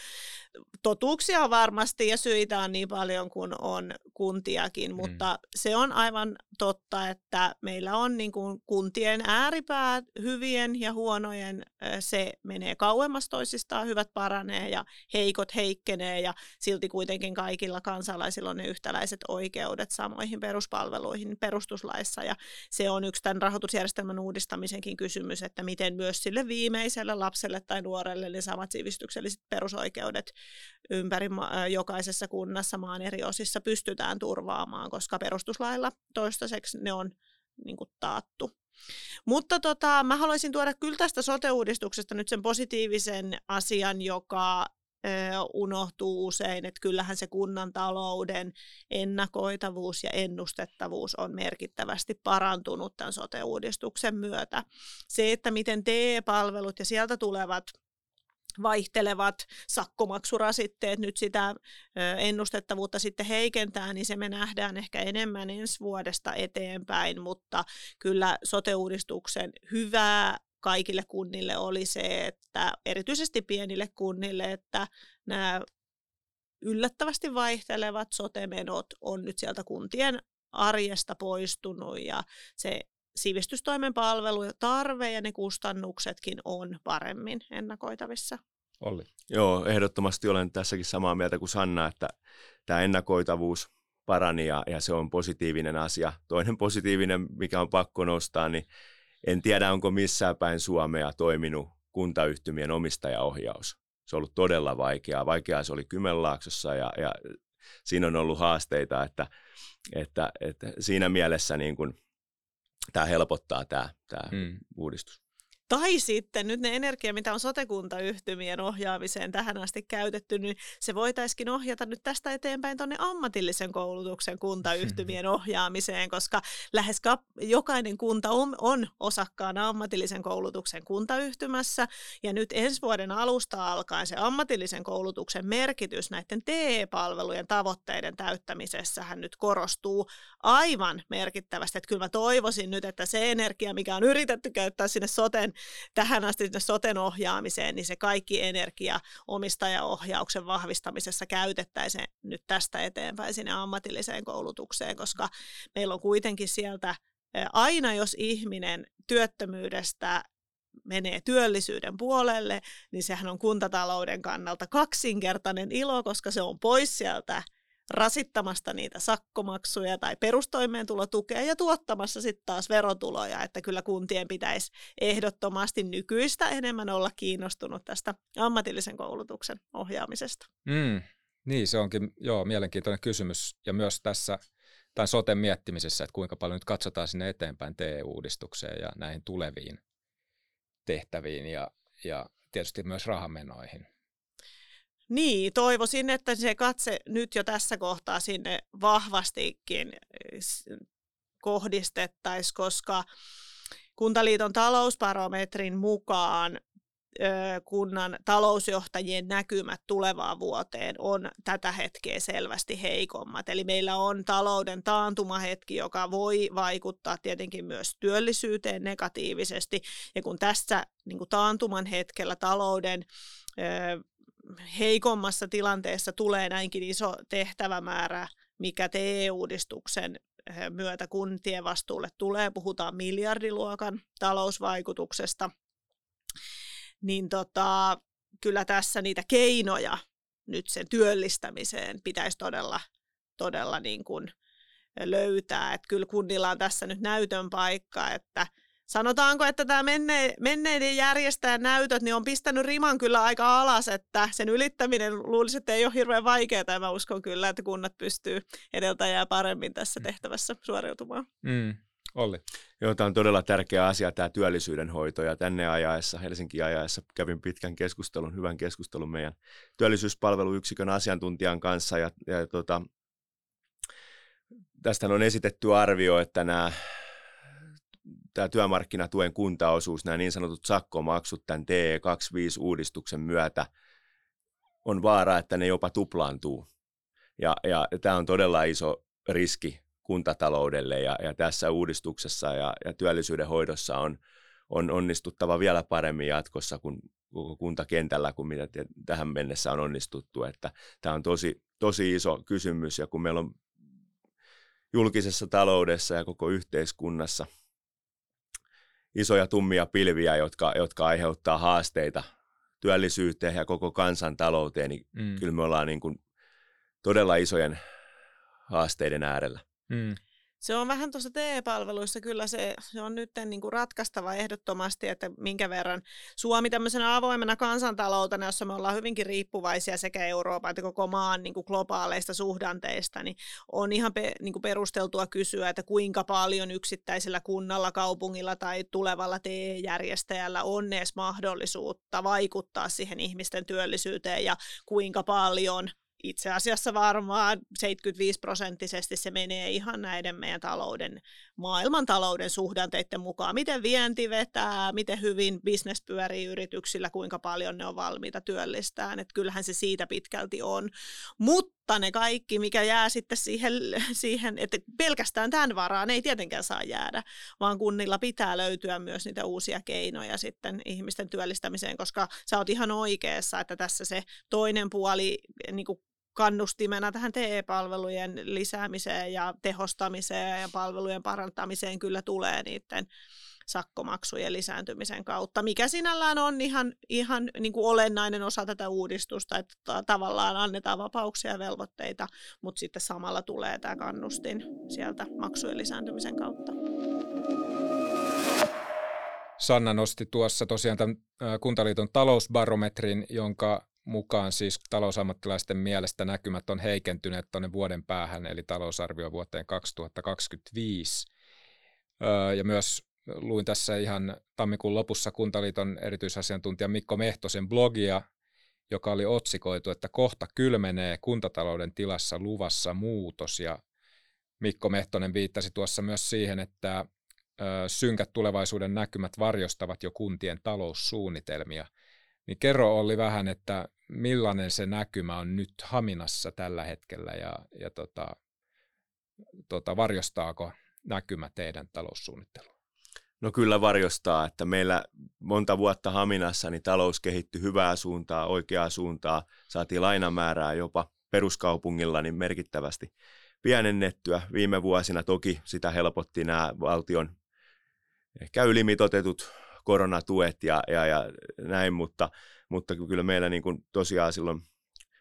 [0.83, 4.95] totuuksia on varmasti ja syitä on niin paljon kuin on kuntiakin, mm.
[4.95, 11.63] mutta se on aivan totta, että meillä on niin kuin kuntien ääripäät, hyvien ja huonojen,
[11.99, 18.57] se menee kauemmas toisistaan, hyvät paranee ja heikot heikkenee ja silti kuitenkin kaikilla kansalaisilla on
[18.57, 22.35] ne yhtäläiset oikeudet samoihin peruspalveluihin perustuslaissa ja
[22.69, 27.81] se on yksi tämän rahoitusjärjestelmän uudistamisenkin kysymys, että että miten myös sille viimeiselle lapselle tai
[27.81, 30.33] nuorelle ne samat sivistykselliset perusoikeudet
[30.89, 31.27] ympäri
[31.69, 37.11] jokaisessa kunnassa maan eri osissa pystytään turvaamaan, koska perustuslailla toistaiseksi ne on
[37.65, 38.51] niin kuin taattu.
[39.25, 44.65] Mutta tota, mä haluaisin tuoda kyllä tästä sote-uudistuksesta nyt sen positiivisen asian, joka
[45.53, 48.53] unohtuu usein, että kyllähän se kunnan talouden
[48.91, 54.63] ennakoitavuus ja ennustettavuus on merkittävästi parantunut tämän sote-uudistuksen myötä.
[55.07, 57.63] Se, että miten TE-palvelut ja sieltä tulevat
[58.61, 61.55] vaihtelevat sakkomaksurasitteet nyt sitä
[62.17, 67.63] ennustettavuutta sitten heikentää, niin se me nähdään ehkä enemmän ensi vuodesta eteenpäin, mutta
[67.99, 74.87] kyllä sote-uudistuksen hyvää kaikille kunnille oli se, että erityisesti pienille kunnille, että
[75.25, 75.61] nämä
[76.61, 82.23] yllättävästi vaihtelevat sote-menot on nyt sieltä kuntien arjesta poistunut ja
[82.55, 82.79] se
[83.15, 88.37] sivistystoimen palvelutarve ja ne kustannuksetkin on paremmin ennakoitavissa.
[88.81, 89.03] Olli.
[89.29, 92.09] Joo, ehdottomasti olen tässäkin samaa mieltä kuin Sanna, että
[92.65, 93.69] tämä ennakoitavuus
[94.05, 96.13] parani ja, ja se on positiivinen asia.
[96.27, 98.67] Toinen positiivinen, mikä on pakko nostaa, niin
[99.27, 103.77] en tiedä, onko missään päin Suomea toiminut kuntayhtymien omistajaohjaus.
[104.05, 105.25] Se on ollut todella vaikeaa.
[105.25, 107.11] Vaikeaa se oli Kymenlaaksossa ja, ja
[107.83, 109.27] siinä on ollut haasteita, että,
[109.95, 111.93] että, että siinä mielessä niin kuin,
[112.93, 114.57] tämä helpottaa tämä, tämä mm.
[114.77, 115.28] uudistus.
[115.69, 121.49] Tai sitten nyt ne energia, mitä on sotekuntayhtymien ohjaamiseen tähän asti käytetty, niin se voitaisiin
[121.49, 126.41] ohjata nyt tästä eteenpäin tuonne ammatillisen koulutuksen kuntayhtymien ohjaamiseen, koska
[126.73, 127.01] lähes
[127.41, 131.87] jokainen kunta on, on osakkaana ammatillisen koulutuksen kuntayhtymässä.
[132.23, 139.35] Ja nyt ensi vuoden alusta alkaen se ammatillisen koulutuksen merkitys näiden TE-palvelujen tavoitteiden täyttämisessähän nyt
[139.35, 140.09] korostuu
[140.43, 141.77] aivan merkittävästi.
[141.77, 145.53] Että kyllä mä toivoisin nyt, että se energia, mikä on yritetty käyttää sinne soten
[145.93, 153.33] tähän asti sinne soten ohjaamiseen, niin se kaikki energia omistajaohjauksen vahvistamisessa käytettäisiin nyt tästä eteenpäin
[153.33, 155.29] sinne ammatilliseen koulutukseen, koska
[155.75, 156.95] meillä on kuitenkin sieltä
[157.53, 160.23] aina, jos ihminen työttömyydestä
[160.83, 167.43] menee työllisyyden puolelle, niin sehän on kuntatalouden kannalta kaksinkertainen ilo, koska se on pois sieltä
[167.89, 174.71] rasittamasta niitä sakkomaksuja tai perustoimeentulotukea ja tuottamassa sitten taas verotuloja, että kyllä kuntien pitäisi
[175.01, 180.45] ehdottomasti nykyistä enemmän olla kiinnostunut tästä ammatillisen koulutuksen ohjaamisesta.
[180.65, 181.01] Mm,
[181.45, 184.39] niin, se onkin joo, mielenkiintoinen kysymys ja myös tässä
[184.95, 189.79] tämän soten miettimisessä, että kuinka paljon nyt katsotaan sinne eteenpäin TE-uudistukseen ja näihin tuleviin
[190.85, 191.71] tehtäviin ja,
[192.03, 193.87] ja tietysti myös rahamenoihin.
[195.09, 199.91] Niin, toivoisin, että se katse nyt jo tässä kohtaa sinne vahvastikin
[201.41, 203.03] kohdistettaisiin, koska
[203.95, 206.59] Kuntaliiton talousbarometrin mukaan
[207.65, 213.49] kunnan talousjohtajien näkymät tulevaan vuoteen on tätä hetkeä selvästi heikommat.
[213.49, 219.81] Eli meillä on talouden taantumahetki, joka voi vaikuttaa tietenkin myös työllisyyteen negatiivisesti.
[220.15, 223.05] Ja kun tässä niin kuin taantuman hetkellä talouden
[224.79, 228.27] heikommassa tilanteessa tulee näinkin iso tehtävämäärä,
[228.57, 230.19] mikä TE-uudistuksen
[230.49, 235.49] eh, myötä kuntien vastuulle tulee, puhutaan miljardiluokan talousvaikutuksesta,
[237.01, 237.97] niin tota,
[238.41, 239.97] kyllä tässä niitä keinoja
[240.45, 242.79] nyt sen työllistämiseen pitäisi todella,
[243.37, 244.33] todella niin kuin
[244.99, 245.73] löytää.
[245.73, 248.47] Että kyllä kunnilla on tässä nyt näytön paikka, että
[248.89, 254.29] sanotaanko, että tämä menne, menneiden järjestäjän näytöt niin on pistänyt riman kyllä aika alas, että
[254.31, 258.41] sen ylittäminen luulisi, että ei ole hirveän vaikeaa, ja mä uskon kyllä, että kunnat pystyy
[258.73, 260.03] edeltäjää paremmin tässä mm.
[260.03, 261.27] tehtävässä suoriutumaan.
[261.41, 261.77] Mm.
[262.15, 262.39] Olli.
[262.81, 267.41] Joo, tämä on todella tärkeä asia, tämä työllisyyden hoito, ja tänne ajaessa, Helsinki ajaessa kävin
[267.41, 269.33] pitkän keskustelun, hyvän keskustelun meidän
[269.77, 272.81] työllisyyspalveluyksikön asiantuntijan kanssa, ja, ja tota,
[274.83, 276.71] tästä on esitetty arvio, että nämä
[278.39, 283.65] tämä työmarkkinatuen kuntaosuus, nämä niin sanotut sakkomaksut tämän TE25-uudistuksen myötä,
[284.85, 286.67] on vaara, että ne jopa tuplaantuu.
[287.41, 293.47] Ja, ja tämä on todella iso riski kuntataloudelle ja, ja tässä uudistuksessa ja, ja työllisyyden
[293.47, 294.17] hoidossa on,
[294.69, 296.99] on onnistuttava vielä paremmin jatkossa kuin
[297.57, 298.67] kuntakentällä kuin mitä
[299.05, 300.43] tähän mennessä on onnistuttu.
[300.43, 300.71] Että
[301.01, 303.51] tämä on tosi, tosi iso kysymys ja kun meillä on
[304.93, 307.45] julkisessa taloudessa ja koko yhteiskunnassa–
[309.15, 312.23] isoja tummia pilviä, jotka, jotka aiheuttaa haasteita
[312.79, 315.35] työllisyyteen ja koko kansantalouteen, niin mm.
[315.39, 316.21] kyllä me ollaan niin kuin
[317.03, 317.79] todella isojen
[318.69, 319.59] haasteiden äärellä.
[319.89, 320.15] Mm.
[320.59, 325.31] Se on vähän tuossa TE-palveluissa kyllä se, se on nyt niin kuin ratkaistava ehdottomasti, että
[325.37, 326.01] minkä verran
[326.35, 331.53] Suomi tämmöisenä avoimena kansantaloutena, jossa me ollaan hyvinkin riippuvaisia sekä Euroopan että koko maan niin
[331.53, 333.35] kuin globaaleista suhdanteista, niin
[333.71, 339.39] on ihan pe, niin kuin perusteltua kysyä, että kuinka paljon yksittäisellä kunnalla, kaupungilla tai tulevalla
[339.39, 344.55] TE-järjestäjällä on edes mahdollisuutta vaikuttaa siihen ihmisten työllisyyteen ja
[344.85, 345.89] kuinka paljon
[346.23, 351.21] itse asiassa varmaan 75 prosenttisesti se menee ihan näiden meidän talouden,
[351.55, 353.55] maailmantalouden suhdanteiden mukaan.
[353.55, 359.19] Miten vienti vetää, miten hyvin bisnes pyörii yrityksillä, kuinka paljon ne on valmiita työllistään.
[359.19, 360.89] Että kyllähän se siitä pitkälti on.
[361.37, 363.73] Mutta ne kaikki, mikä jää sitten siihen,
[364.11, 367.23] siihen, että pelkästään tämän varaan ei tietenkään saa jäädä,
[367.59, 372.91] vaan kunnilla pitää löytyä myös niitä uusia keinoja sitten ihmisten työllistämiseen, koska sä oot ihan
[372.91, 375.37] oikeassa, että tässä se toinen puoli
[375.71, 375.99] niin kuin
[376.33, 383.07] kannustimena tähän TE-palvelujen lisäämiseen ja tehostamiseen ja palvelujen parantamiseen kyllä tulee niiden
[383.67, 390.03] sakkomaksujen lisääntymisen kautta, mikä sinällään on ihan, ihan niin kuin olennainen osa tätä uudistusta, että
[390.05, 392.27] tavallaan annetaan vapauksia ja velvoitteita,
[392.61, 396.71] mutta sitten samalla tulee tämä kannustin sieltä maksujen lisääntymisen kautta.
[399.57, 401.17] Sanna nosti tuossa tosiaan tämän
[401.61, 409.31] Kuntaliiton talousbarometrin, jonka mukaan siis talousammattilaisten mielestä näkymät on heikentyneet tuonne vuoden päähän, eli talousarvio
[409.31, 411.27] vuoteen 2025.
[412.57, 413.03] ja myös
[413.35, 418.21] luin tässä ihan tammikuun lopussa Kuntaliiton erityisasiantuntija Mikko Mehtosen blogia,
[418.91, 423.59] joka oli otsikoitu, että kohta kylmenee kuntatalouden tilassa luvassa muutos.
[423.59, 423.79] Ja
[424.59, 427.05] Mikko Mehtonen viittasi tuossa myös siihen, että
[427.87, 431.85] synkät tulevaisuuden näkymät varjostavat jo kuntien taloussuunnitelmia.
[432.45, 437.89] Niin kerro oli vähän, että millainen se näkymä on nyt Haminassa tällä hetkellä ja, ja
[437.89, 438.27] tota,
[439.69, 440.71] tota, varjostaako
[441.03, 442.75] näkymä teidän taloussuunnittelua?
[443.41, 445.05] No kyllä varjostaa, että meillä
[445.39, 452.35] monta vuotta Haminassa niin talous kehittyi hyvää suuntaa, oikeaa suuntaa, saatiin lainamäärää jopa peruskaupungilla niin
[452.35, 453.13] merkittävästi
[453.61, 454.41] pienennettyä.
[454.53, 457.35] Viime vuosina toki sitä helpotti nämä valtion
[458.41, 459.51] ehkä ylimitotetut
[459.83, 461.25] koronatuet ja, ja, ja
[461.61, 462.29] näin, mutta,
[462.69, 464.61] mutta kyllä meillä niin kuin tosiaan silloin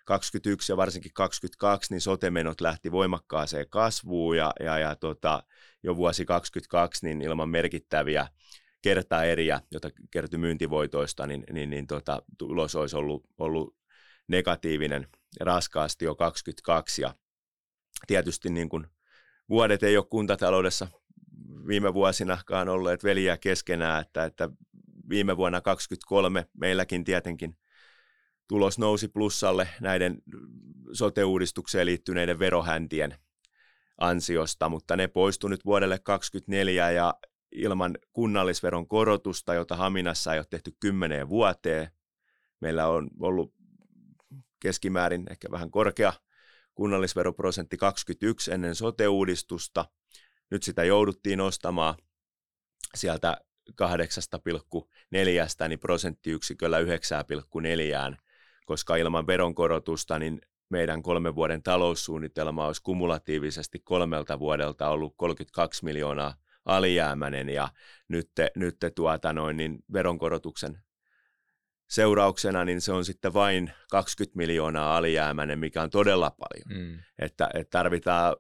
[0.05, 5.43] 21 ja varsinkin 22, niin sotemenot lähti voimakkaaseen kasvuun ja, ja, ja tota,
[5.83, 8.29] jo vuosi 22 niin ilman merkittäviä
[8.83, 13.77] kertaeriä, jota kertyi myyntivoitoista, niin, niin, niin tota, tulos olisi ollut, ollut
[14.29, 15.09] negatiivinen
[15.41, 17.15] raskaasti jo 22 ja
[18.07, 18.87] tietysti niin kuin
[19.49, 20.89] vuodet ei ole kuntataloudessa
[21.67, 24.49] viime vuosinakaan olleet veliä keskenään, että, että
[25.09, 27.57] viime vuonna 2023 meilläkin tietenkin
[28.49, 30.23] tulos nousi plussalle näiden
[30.93, 33.15] sote-uudistukseen liittyneiden verohäntien
[33.99, 37.15] ansiosta, mutta ne poistu nyt vuodelle 2024 ja
[37.53, 41.91] ilman kunnallisveron korotusta, jota Haminassa ei ole tehty kymmeneen vuoteen.
[42.61, 43.55] Meillä on ollut
[44.61, 46.13] keskimäärin ehkä vähän korkea
[46.75, 49.85] kunnallisveroprosentti 21 ennen sote-uudistusta.
[50.51, 51.95] Nyt sitä jouduttiin nostamaan
[52.95, 53.41] sieltä
[53.73, 58.17] 8,4 niin prosenttiyksiköllä 9,4,
[58.67, 66.35] koska ilman veronkorotusta niin meidän kolmen vuoden taloussuunnitelma olisi kumulatiivisesti kolmelta vuodelta ollut 32 miljoonaa
[66.65, 67.69] alijäämäinen ja
[68.09, 70.79] nyt, nyt tuota noin, niin veronkorotuksen
[71.89, 76.83] seurauksena niin se on sitten vain 20 miljoonaa alijäämäinen, mikä on todella paljon.
[76.83, 76.99] Mm.
[77.19, 78.37] Että, että tarvitaan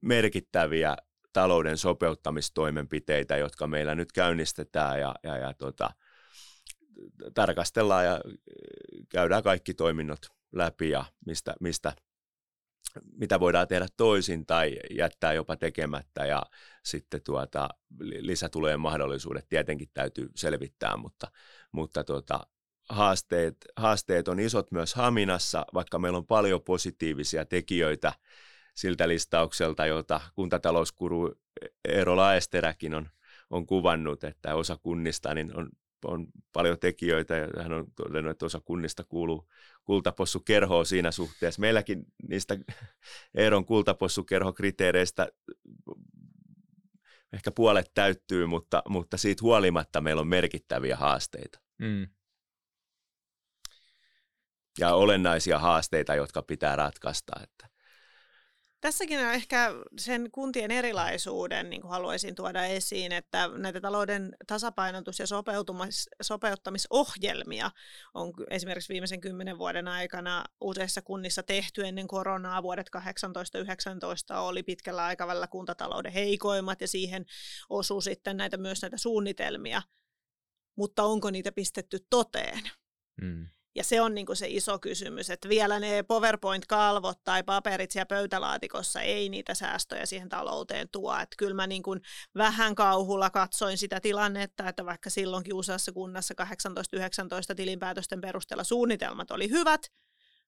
[0.00, 0.96] merkittäviä
[1.32, 5.90] talouden sopeuttamistoimenpiteitä, jotka meillä nyt käynnistetään ja, ja, ja tota,
[7.34, 8.20] tarkastellaan ja
[9.08, 11.92] käydään kaikki toiminnot läpi ja mistä, mistä,
[13.18, 16.42] mitä voidaan tehdä toisin tai jättää jopa tekemättä ja
[16.84, 17.68] sitten tuota,
[18.00, 21.30] lisätulojen mahdollisuudet tietenkin täytyy selvittää, mutta,
[21.72, 22.40] mutta tuota,
[22.88, 28.12] haasteet, haasteet on isot myös Haminassa, vaikka meillä on paljon positiivisia tekijöitä
[28.74, 31.34] siltä listaukselta, jota kuntatalouskuru
[31.84, 33.08] Eero Laesteräkin on,
[33.50, 35.68] on kuvannut, että osa kunnista niin on,
[36.04, 39.48] on paljon tekijöitä ja hän on todennut, että osa kunnista kuuluu
[39.84, 41.60] kultapossukerhoon siinä suhteessa.
[41.60, 42.58] Meilläkin niistä
[43.34, 45.28] Eeron kultapossukerhokriteereistä
[47.32, 51.60] ehkä puolet täyttyy, mutta, mutta siitä huolimatta meillä on merkittäviä haasteita.
[51.78, 52.06] Mm.
[54.78, 57.32] Ja olennaisia haasteita, jotka pitää ratkaista.
[57.42, 57.68] Että
[58.82, 65.26] Tässäkin ehkä sen kuntien erilaisuuden niin kuin haluaisin tuoda esiin, että näitä talouden tasapainotus- ja
[66.22, 67.70] sopeuttamisohjelmia
[68.14, 72.62] on esimerkiksi viimeisen kymmenen vuoden aikana useissa kunnissa tehty ennen koronaa.
[72.62, 72.86] Vuodet
[74.34, 77.24] 18-19 oli pitkällä aikavälillä kuntatalouden heikoimmat ja siihen
[77.70, 79.82] osuu sitten näitä, myös näitä suunnitelmia.
[80.76, 82.70] Mutta onko niitä pistetty toteen?
[83.22, 83.48] Mm.
[83.74, 88.06] Ja se on niin kuin se iso kysymys, että vielä ne PowerPoint-kalvot tai paperit siellä
[88.06, 91.14] pöytälaatikossa ei niitä säästöjä siihen talouteen tuo.
[91.14, 92.00] Että kyllä mä niin kuin
[92.34, 96.34] vähän kauhulla katsoin sitä tilannetta, että vaikka silloinkin useassa kunnassa
[97.52, 99.80] 18-19 tilinpäätösten perusteella suunnitelmat oli hyvät,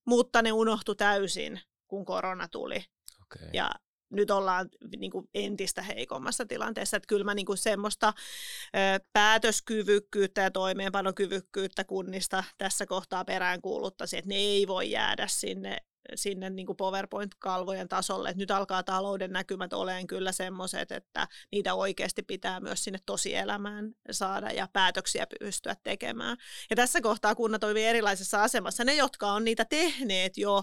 [0.04, 2.84] mutta ne unohtu täysin, kun korona tuli.
[3.22, 3.48] Okay.
[3.52, 3.70] Ja
[4.14, 6.96] nyt ollaan niin kuin entistä heikommassa tilanteessa.
[6.96, 14.28] Että kyllä mä niin kuin semmoista ö, päätöskyvykkyyttä ja toimeenpanokyvykkyyttä kunnista tässä kohtaa peräänkuuluttaisin, että
[14.28, 15.76] ne ei voi jäädä sinne
[16.14, 21.74] sinne niin kuin PowerPoint-kalvojen tasolle, että nyt alkaa talouden näkymät olemaan kyllä semmoiset, että niitä
[21.74, 26.36] oikeasti pitää myös sinne tosielämään saada ja päätöksiä pystyä tekemään.
[26.70, 28.84] Ja tässä kohtaa kunnat toimii erilaisessa asemassa.
[28.84, 30.62] Ne, jotka on niitä tehneet jo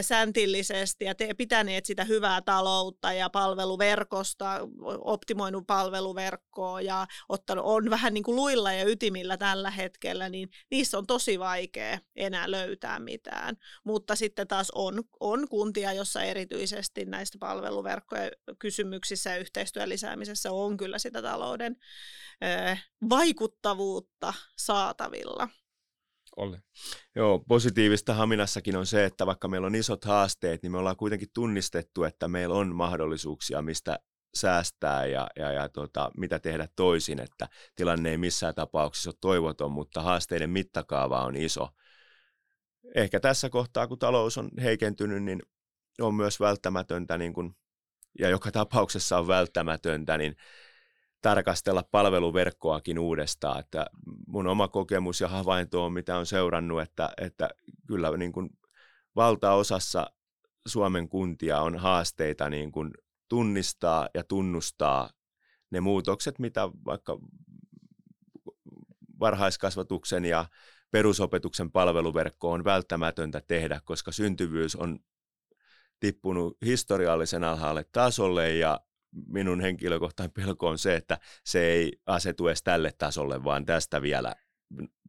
[0.00, 4.60] säntillisesti ja te- pitäneet sitä hyvää taloutta ja palveluverkosta,
[4.98, 10.98] optimoinut palveluverkkoa ja ottanut, on vähän niin kuin luilla ja ytimillä tällä hetkellä, niin niissä
[10.98, 13.56] on tosi vaikea enää löytää mitään.
[13.84, 20.76] Mutta sitten taas on, on kuntia, jossa erityisesti näistä palveluverkkojen kysymyksissä ja yhteistyön lisäämisessä on
[20.76, 21.76] kyllä sitä talouden
[22.44, 22.76] ö,
[23.10, 25.48] vaikuttavuutta saatavilla.
[26.36, 26.56] Olli.
[27.16, 31.28] Joo, positiivista Haminassakin on se, että vaikka meillä on isot haasteet, niin me ollaan kuitenkin
[31.34, 33.98] tunnistettu, että meillä on mahdollisuuksia, mistä
[34.36, 39.72] säästää ja, ja, ja tota, mitä tehdä toisin, että tilanne ei missään tapauksessa ole toivoton,
[39.72, 41.68] mutta haasteiden mittakaava on iso
[42.94, 45.42] ehkä tässä kohtaa, kun talous on heikentynyt, niin
[46.00, 47.56] on myös välttämätöntä, niin kun,
[48.18, 50.36] ja joka tapauksessa on välttämätöntä, niin
[51.22, 53.60] tarkastella palveluverkkoakin uudestaan.
[53.60, 53.86] Että
[54.26, 57.50] mun oma kokemus ja havainto on, mitä on seurannut, että, että
[57.86, 58.50] kyllä niin kun
[59.16, 60.10] valtaosassa
[60.68, 62.94] Suomen kuntia on haasteita niin kun
[63.28, 65.10] tunnistaa ja tunnustaa
[65.70, 67.18] ne muutokset, mitä vaikka
[69.20, 70.46] varhaiskasvatuksen ja
[70.90, 74.98] perusopetuksen palveluverkko on välttämätöntä tehdä, koska syntyvyys on
[76.00, 78.80] tippunut historiallisen alhaalle tasolle ja
[79.26, 84.34] minun henkilökohtainen pelko on se, että se ei asetu edes tälle tasolle, vaan tästä vielä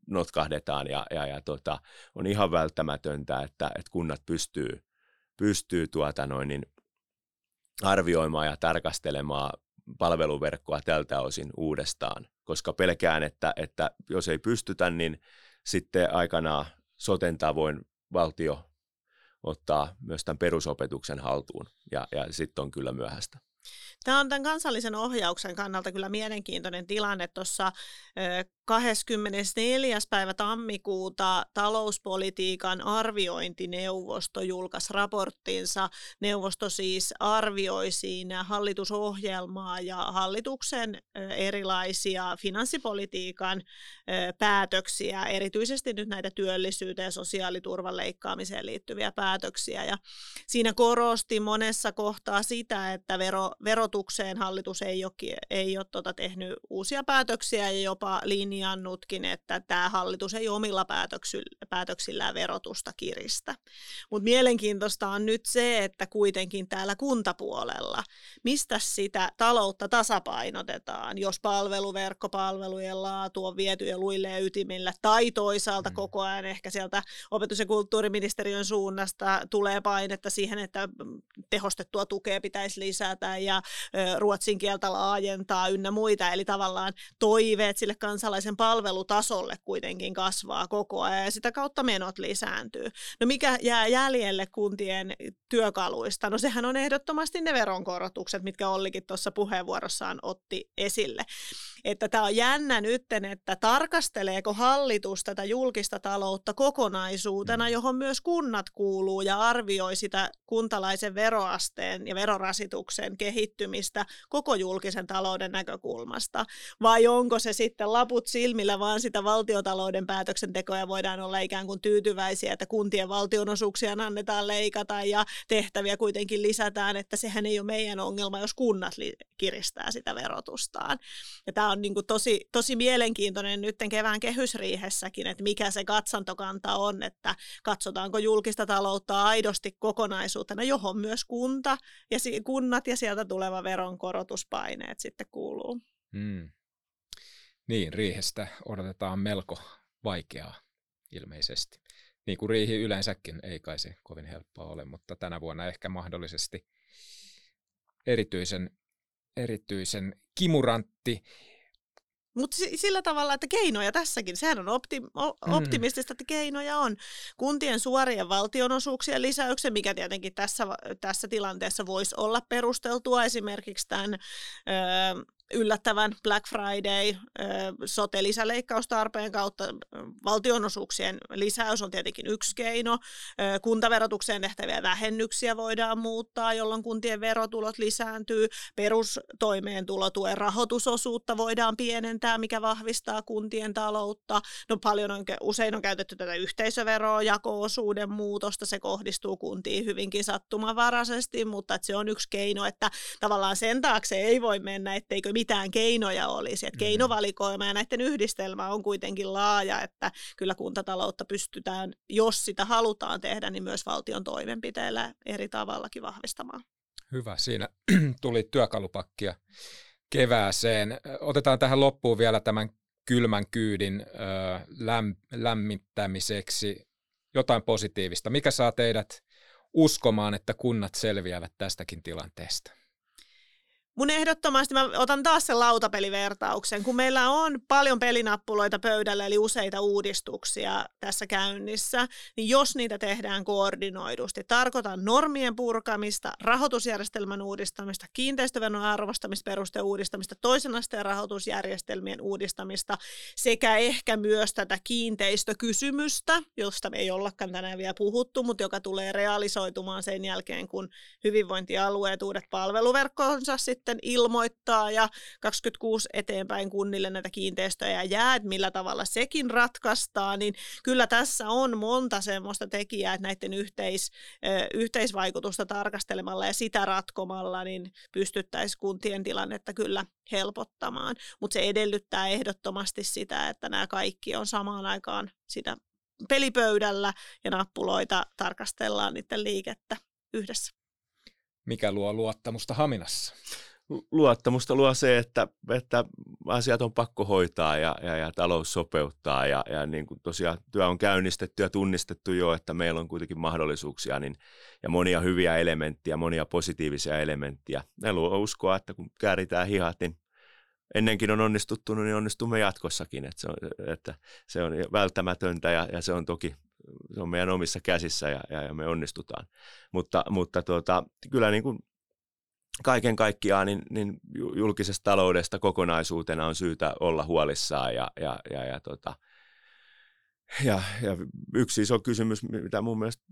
[0.08, 1.80] notkahdetaan ja, ja, ja tota,
[2.16, 4.84] on ihan välttämätöntä, että, että kunnat pystyy,
[5.38, 6.66] pystyy tuota noin, niin
[7.84, 9.52] arvioimaan ja tarkastelemaan
[9.98, 15.22] palveluverkkoa tältä osin uudestaan, koska pelkään, että, että jos ei pystytä, niin
[15.70, 16.66] sitten aikanaan
[16.98, 17.82] soten tavoin
[18.14, 18.70] valtio
[19.44, 23.40] ottaa myös tämän perusopetuksen haltuun ja, ja sitten on kyllä myöhäistä.
[24.04, 27.28] Tämä on tämän kansallisen ohjauksen kannalta kyllä mielenkiintoinen tilanne.
[27.28, 27.72] Tuossa
[28.66, 30.00] 24.
[30.10, 35.90] päivä tammikuuta talouspolitiikan arviointineuvosto julkaisi raporttinsa.
[36.20, 41.02] Neuvosto siis arvioi siinä hallitusohjelmaa ja hallituksen
[41.36, 43.62] erilaisia finanssipolitiikan
[44.38, 49.86] päätöksiä, erityisesti nyt näitä työllisyyteen ja sosiaaliturvan leikkaamiseen liittyviä päätöksiä.
[49.86, 49.98] Ja
[50.48, 56.54] siinä korosti monessa kohtaa sitä, että vero, verotukseen hallitus ei ole, ei ole tuota tehnyt
[56.70, 60.86] uusia päätöksiä ja jopa linja linjannutkin, että tämä hallitus ei omilla
[61.70, 63.56] päätöksillään verotusta kiristä.
[64.12, 68.04] Mutta mielenkiintoista on nyt se, että kuitenkin täällä kuntapuolella,
[68.44, 75.32] mistä sitä taloutta tasapainotetaan, jos palveluverkko, palvelujen laatu on viety ja luille ja ytimillä, tai
[75.32, 75.96] toisaalta mm.
[75.96, 80.90] koko ajan ehkä sieltä opetus- ja kulttuuriministeriön suunnasta tulee painetta siihen, että
[81.50, 83.62] tehostettua tukea pitäisi lisätä ja
[84.18, 91.02] ruotsin kieltä laajentaa ynnä muita, eli tavallaan toiveet sille kansalaisen sen palvelutasolle kuitenkin kasvaa koko
[91.02, 92.90] ajan ja sitä kautta menot lisääntyy.
[93.20, 95.14] No mikä jää jäljelle kuntien
[95.50, 96.30] työkaluista?
[96.30, 101.24] No sehän on ehdottomasti ne veronkorotukset, mitkä Ollikin tuossa puheenvuorossaan otti esille
[101.84, 107.72] että tämä on jännä nytten, että tarkasteleeko hallitus tätä julkista taloutta kokonaisuutena, mm.
[107.72, 115.52] johon myös kunnat kuuluu ja arvioi sitä kuntalaisen veroasteen ja verorasituksen kehittymistä koko julkisen talouden
[115.52, 116.46] näkökulmasta,
[116.82, 121.82] vai onko se sitten laput silmillä vaan sitä valtiotalouden päätöksentekoa ja voidaan olla ikään kuin
[121.82, 128.00] tyytyväisiä, että kuntien valtionosuuksia annetaan leikata ja tehtäviä kuitenkin lisätään, että sehän ei ole meidän
[128.00, 128.94] ongelma, jos kunnat
[129.38, 131.00] kiristää sitä verotustaan.
[131.48, 136.76] Ja tämä on niin kuin tosi, tosi mielenkiintoinen nyt kevään kehysriihessäkin, että mikä se katsantokanta
[136.76, 141.78] on, että katsotaanko julkista taloutta aidosti kokonaisuutena, johon myös kunta
[142.12, 145.82] ja kunnat ja sieltä tuleva veronkorotuspaineet sitten kuuluu.
[146.14, 146.50] Hmm.
[147.68, 149.60] Niin, riihestä odotetaan melko
[150.04, 150.56] vaikeaa
[151.12, 151.80] ilmeisesti.
[152.26, 156.66] Niin kuin riihi yleensäkin, ei kai se kovin helppoa ole, mutta tänä vuonna ehkä mahdollisesti
[158.06, 158.78] erityisen,
[159.38, 161.24] erityisen kimurantti.
[162.40, 165.54] Mutta sillä tavalla, että keinoja tässäkin, sehän on opti, mm.
[165.54, 166.96] optimistista, että keinoja on.
[167.38, 170.68] Kuntien suorien valtionosuuksien lisäyksen, mikä tietenkin tässä,
[171.02, 177.14] tässä tilanteessa voisi olla perusteltua esimerkiksi tämän ö, yllättävän Black Friday,
[177.86, 179.64] sote-lisäleikkaustarpeen kautta
[180.26, 182.98] valtionosuuksien lisäys on tietenkin yksi keino.
[183.62, 188.48] Kuntaverotukseen tehtäviä vähennyksiä voidaan muuttaa, jolloin kuntien verotulot lisääntyy.
[188.76, 194.42] Perustoimeentulotuen rahoitusosuutta voidaan pienentää, mikä vahvistaa kuntien taloutta.
[194.70, 201.46] No paljon on, usein on käytetty tätä yhteisöveroa, jako-osuuden muutosta, se kohdistuu kuntiin hyvinkin sattumanvaraisesti,
[201.46, 202.90] mutta se on yksi keino, että
[203.20, 206.68] tavallaan sen taakse ei voi mennä, etteikö mitään keinoja olisi.
[206.68, 206.80] Että mm.
[206.80, 213.50] keinovalikoima ja näiden yhdistelmä on kuitenkin laaja, että kyllä kuntataloutta pystytään, jos sitä halutaan tehdä,
[213.50, 216.64] niin myös valtion toimenpiteillä eri tavallakin vahvistamaan.
[217.12, 217.70] Hyvä, siinä
[218.22, 219.36] tuli työkalupakkia
[220.10, 221.00] kevääseen.
[221.20, 222.70] Otetaan tähän loppuun vielä tämän
[223.06, 224.06] kylmän kyydin
[225.32, 226.88] lämmittämiseksi
[227.34, 228.30] jotain positiivista.
[228.30, 229.24] Mikä saa teidät
[229.74, 232.79] uskomaan, että kunnat selviävät tästäkin tilanteesta?
[234.00, 239.82] Mun ehdottomasti, mä otan taas sen lautapelivertauksen, kun meillä on paljon pelinappuloita pöydällä, eli useita
[239.82, 249.86] uudistuksia tässä käynnissä, niin jos niitä tehdään koordinoidusti, tarkoitan normien purkamista, rahoitusjärjestelmän uudistamista, kiinteistöveron arvostamisperusteen
[249.86, 252.98] uudistamista, toisen asteen rahoitusjärjestelmien uudistamista
[253.36, 259.12] sekä ehkä myös tätä kiinteistökysymystä, josta me ei ollakaan tänään vielä puhuttu, mutta joka tulee
[259.12, 260.90] realisoitumaan sen jälkeen, kun
[261.24, 265.10] hyvinvointialueet uudet palveluverkkonsa sitten sitten ilmoittaa ja
[265.42, 271.78] 26 eteenpäin kunnille näitä kiinteistöjä jää, että millä tavalla sekin ratkaistaan, niin kyllä tässä on
[271.78, 274.12] monta semmoista tekijää, että näiden yhteis,
[274.74, 283.04] yhteisvaikutusta tarkastelemalla ja sitä ratkomalla, niin pystyttäisiin kuntien tilannetta kyllä helpottamaan, mutta se edellyttää ehdottomasti
[283.04, 285.78] sitä, että nämä kaikki on samaan aikaan sitä
[286.30, 287.14] pelipöydällä
[287.44, 289.98] ja nappuloita tarkastellaan niiden liikettä
[290.34, 290.74] yhdessä.
[291.66, 293.36] Mikä luo luottamusta Haminassa?
[294.12, 296.06] Luottamusta luo se, että, että
[296.48, 300.88] asiat on pakko hoitaa ja, ja, ja talous sopeuttaa ja, ja niin kuin tosiaan työ
[300.88, 304.36] on käynnistetty ja tunnistettu jo, että meillä on kuitenkin mahdollisuuksia niin,
[304.84, 307.84] ja monia hyviä elementtejä, monia positiivisia elementtejä.
[308.02, 310.18] Ne luo uskoa, että kun kääritään hihat, niin
[310.96, 313.26] ennenkin on onnistuttu, niin onnistumme jatkossakin.
[313.26, 313.56] Että se, on,
[313.88, 314.16] että
[314.48, 316.56] se on välttämätöntä ja, ja se on toki
[317.14, 319.48] se on meidän omissa käsissä ja, ja, ja me onnistutaan.
[319.92, 321.80] Mutta, mutta tuota, kyllä niin kuin
[322.84, 324.20] kaiken kaikkiaan niin, niin
[324.56, 329.16] julkisesta taloudesta kokonaisuutena on syytä olla huolissaan ja, ja, ja, ja, tota,
[330.64, 331.18] ja, ja
[331.56, 333.24] yksi iso kysymys, mitä mun mielestä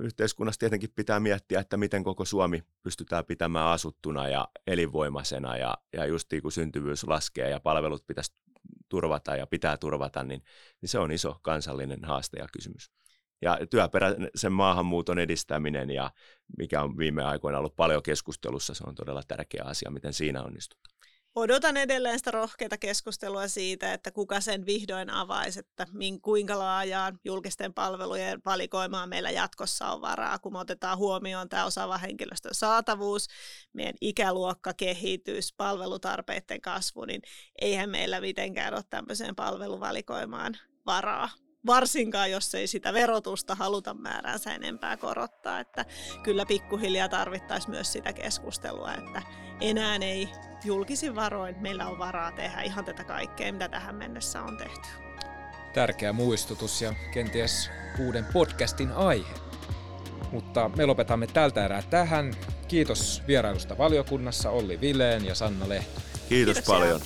[0.00, 6.06] yhteiskunnassa tietenkin pitää miettiä, että miten koko Suomi pystytään pitämään asuttuna ja elinvoimaisena ja, ja
[6.06, 8.32] just kun syntyvyys laskee ja palvelut pitäisi
[8.88, 10.42] turvata ja pitää turvata, niin,
[10.80, 12.90] niin se on iso kansallinen haaste ja kysymys
[13.42, 16.10] ja työperäisen maahanmuuton edistäminen ja
[16.58, 20.94] mikä on viime aikoina ollut paljon keskustelussa, se on todella tärkeä asia, miten siinä onnistutaan.
[21.34, 25.86] Odotan edelleen sitä rohkeita keskustelua siitä, että kuka sen vihdoin avaisi, että
[26.22, 31.98] kuinka laajaan julkisten palvelujen valikoimaan meillä jatkossa on varaa, kun me otetaan huomioon tämä osaava
[31.98, 33.26] henkilöstön saatavuus,
[33.72, 37.22] meidän ikäluokkakehitys, palvelutarpeiden kasvu, niin
[37.60, 40.56] eihän meillä mitenkään ole tämmöiseen palveluvalikoimaan
[40.86, 41.28] varaa
[41.66, 45.60] varsinkaan jos ei sitä verotusta haluta määränsä enempää korottaa.
[45.60, 45.84] Että
[46.22, 49.22] kyllä pikkuhiljaa tarvittaisiin myös sitä keskustelua, että
[49.60, 50.28] enää ei
[50.64, 54.88] julkisin varoin meillä on varaa tehdä ihan tätä kaikkea, mitä tähän mennessä on tehty.
[55.74, 59.34] Tärkeä muistutus ja kenties uuden podcastin aihe.
[60.32, 62.34] Mutta me lopetamme tältä erää tähän.
[62.68, 66.00] Kiitos vierailusta valiokunnassa Olli Vileen ja Sanna Lehto.
[66.28, 67.00] Kiitos, Kiitos paljon.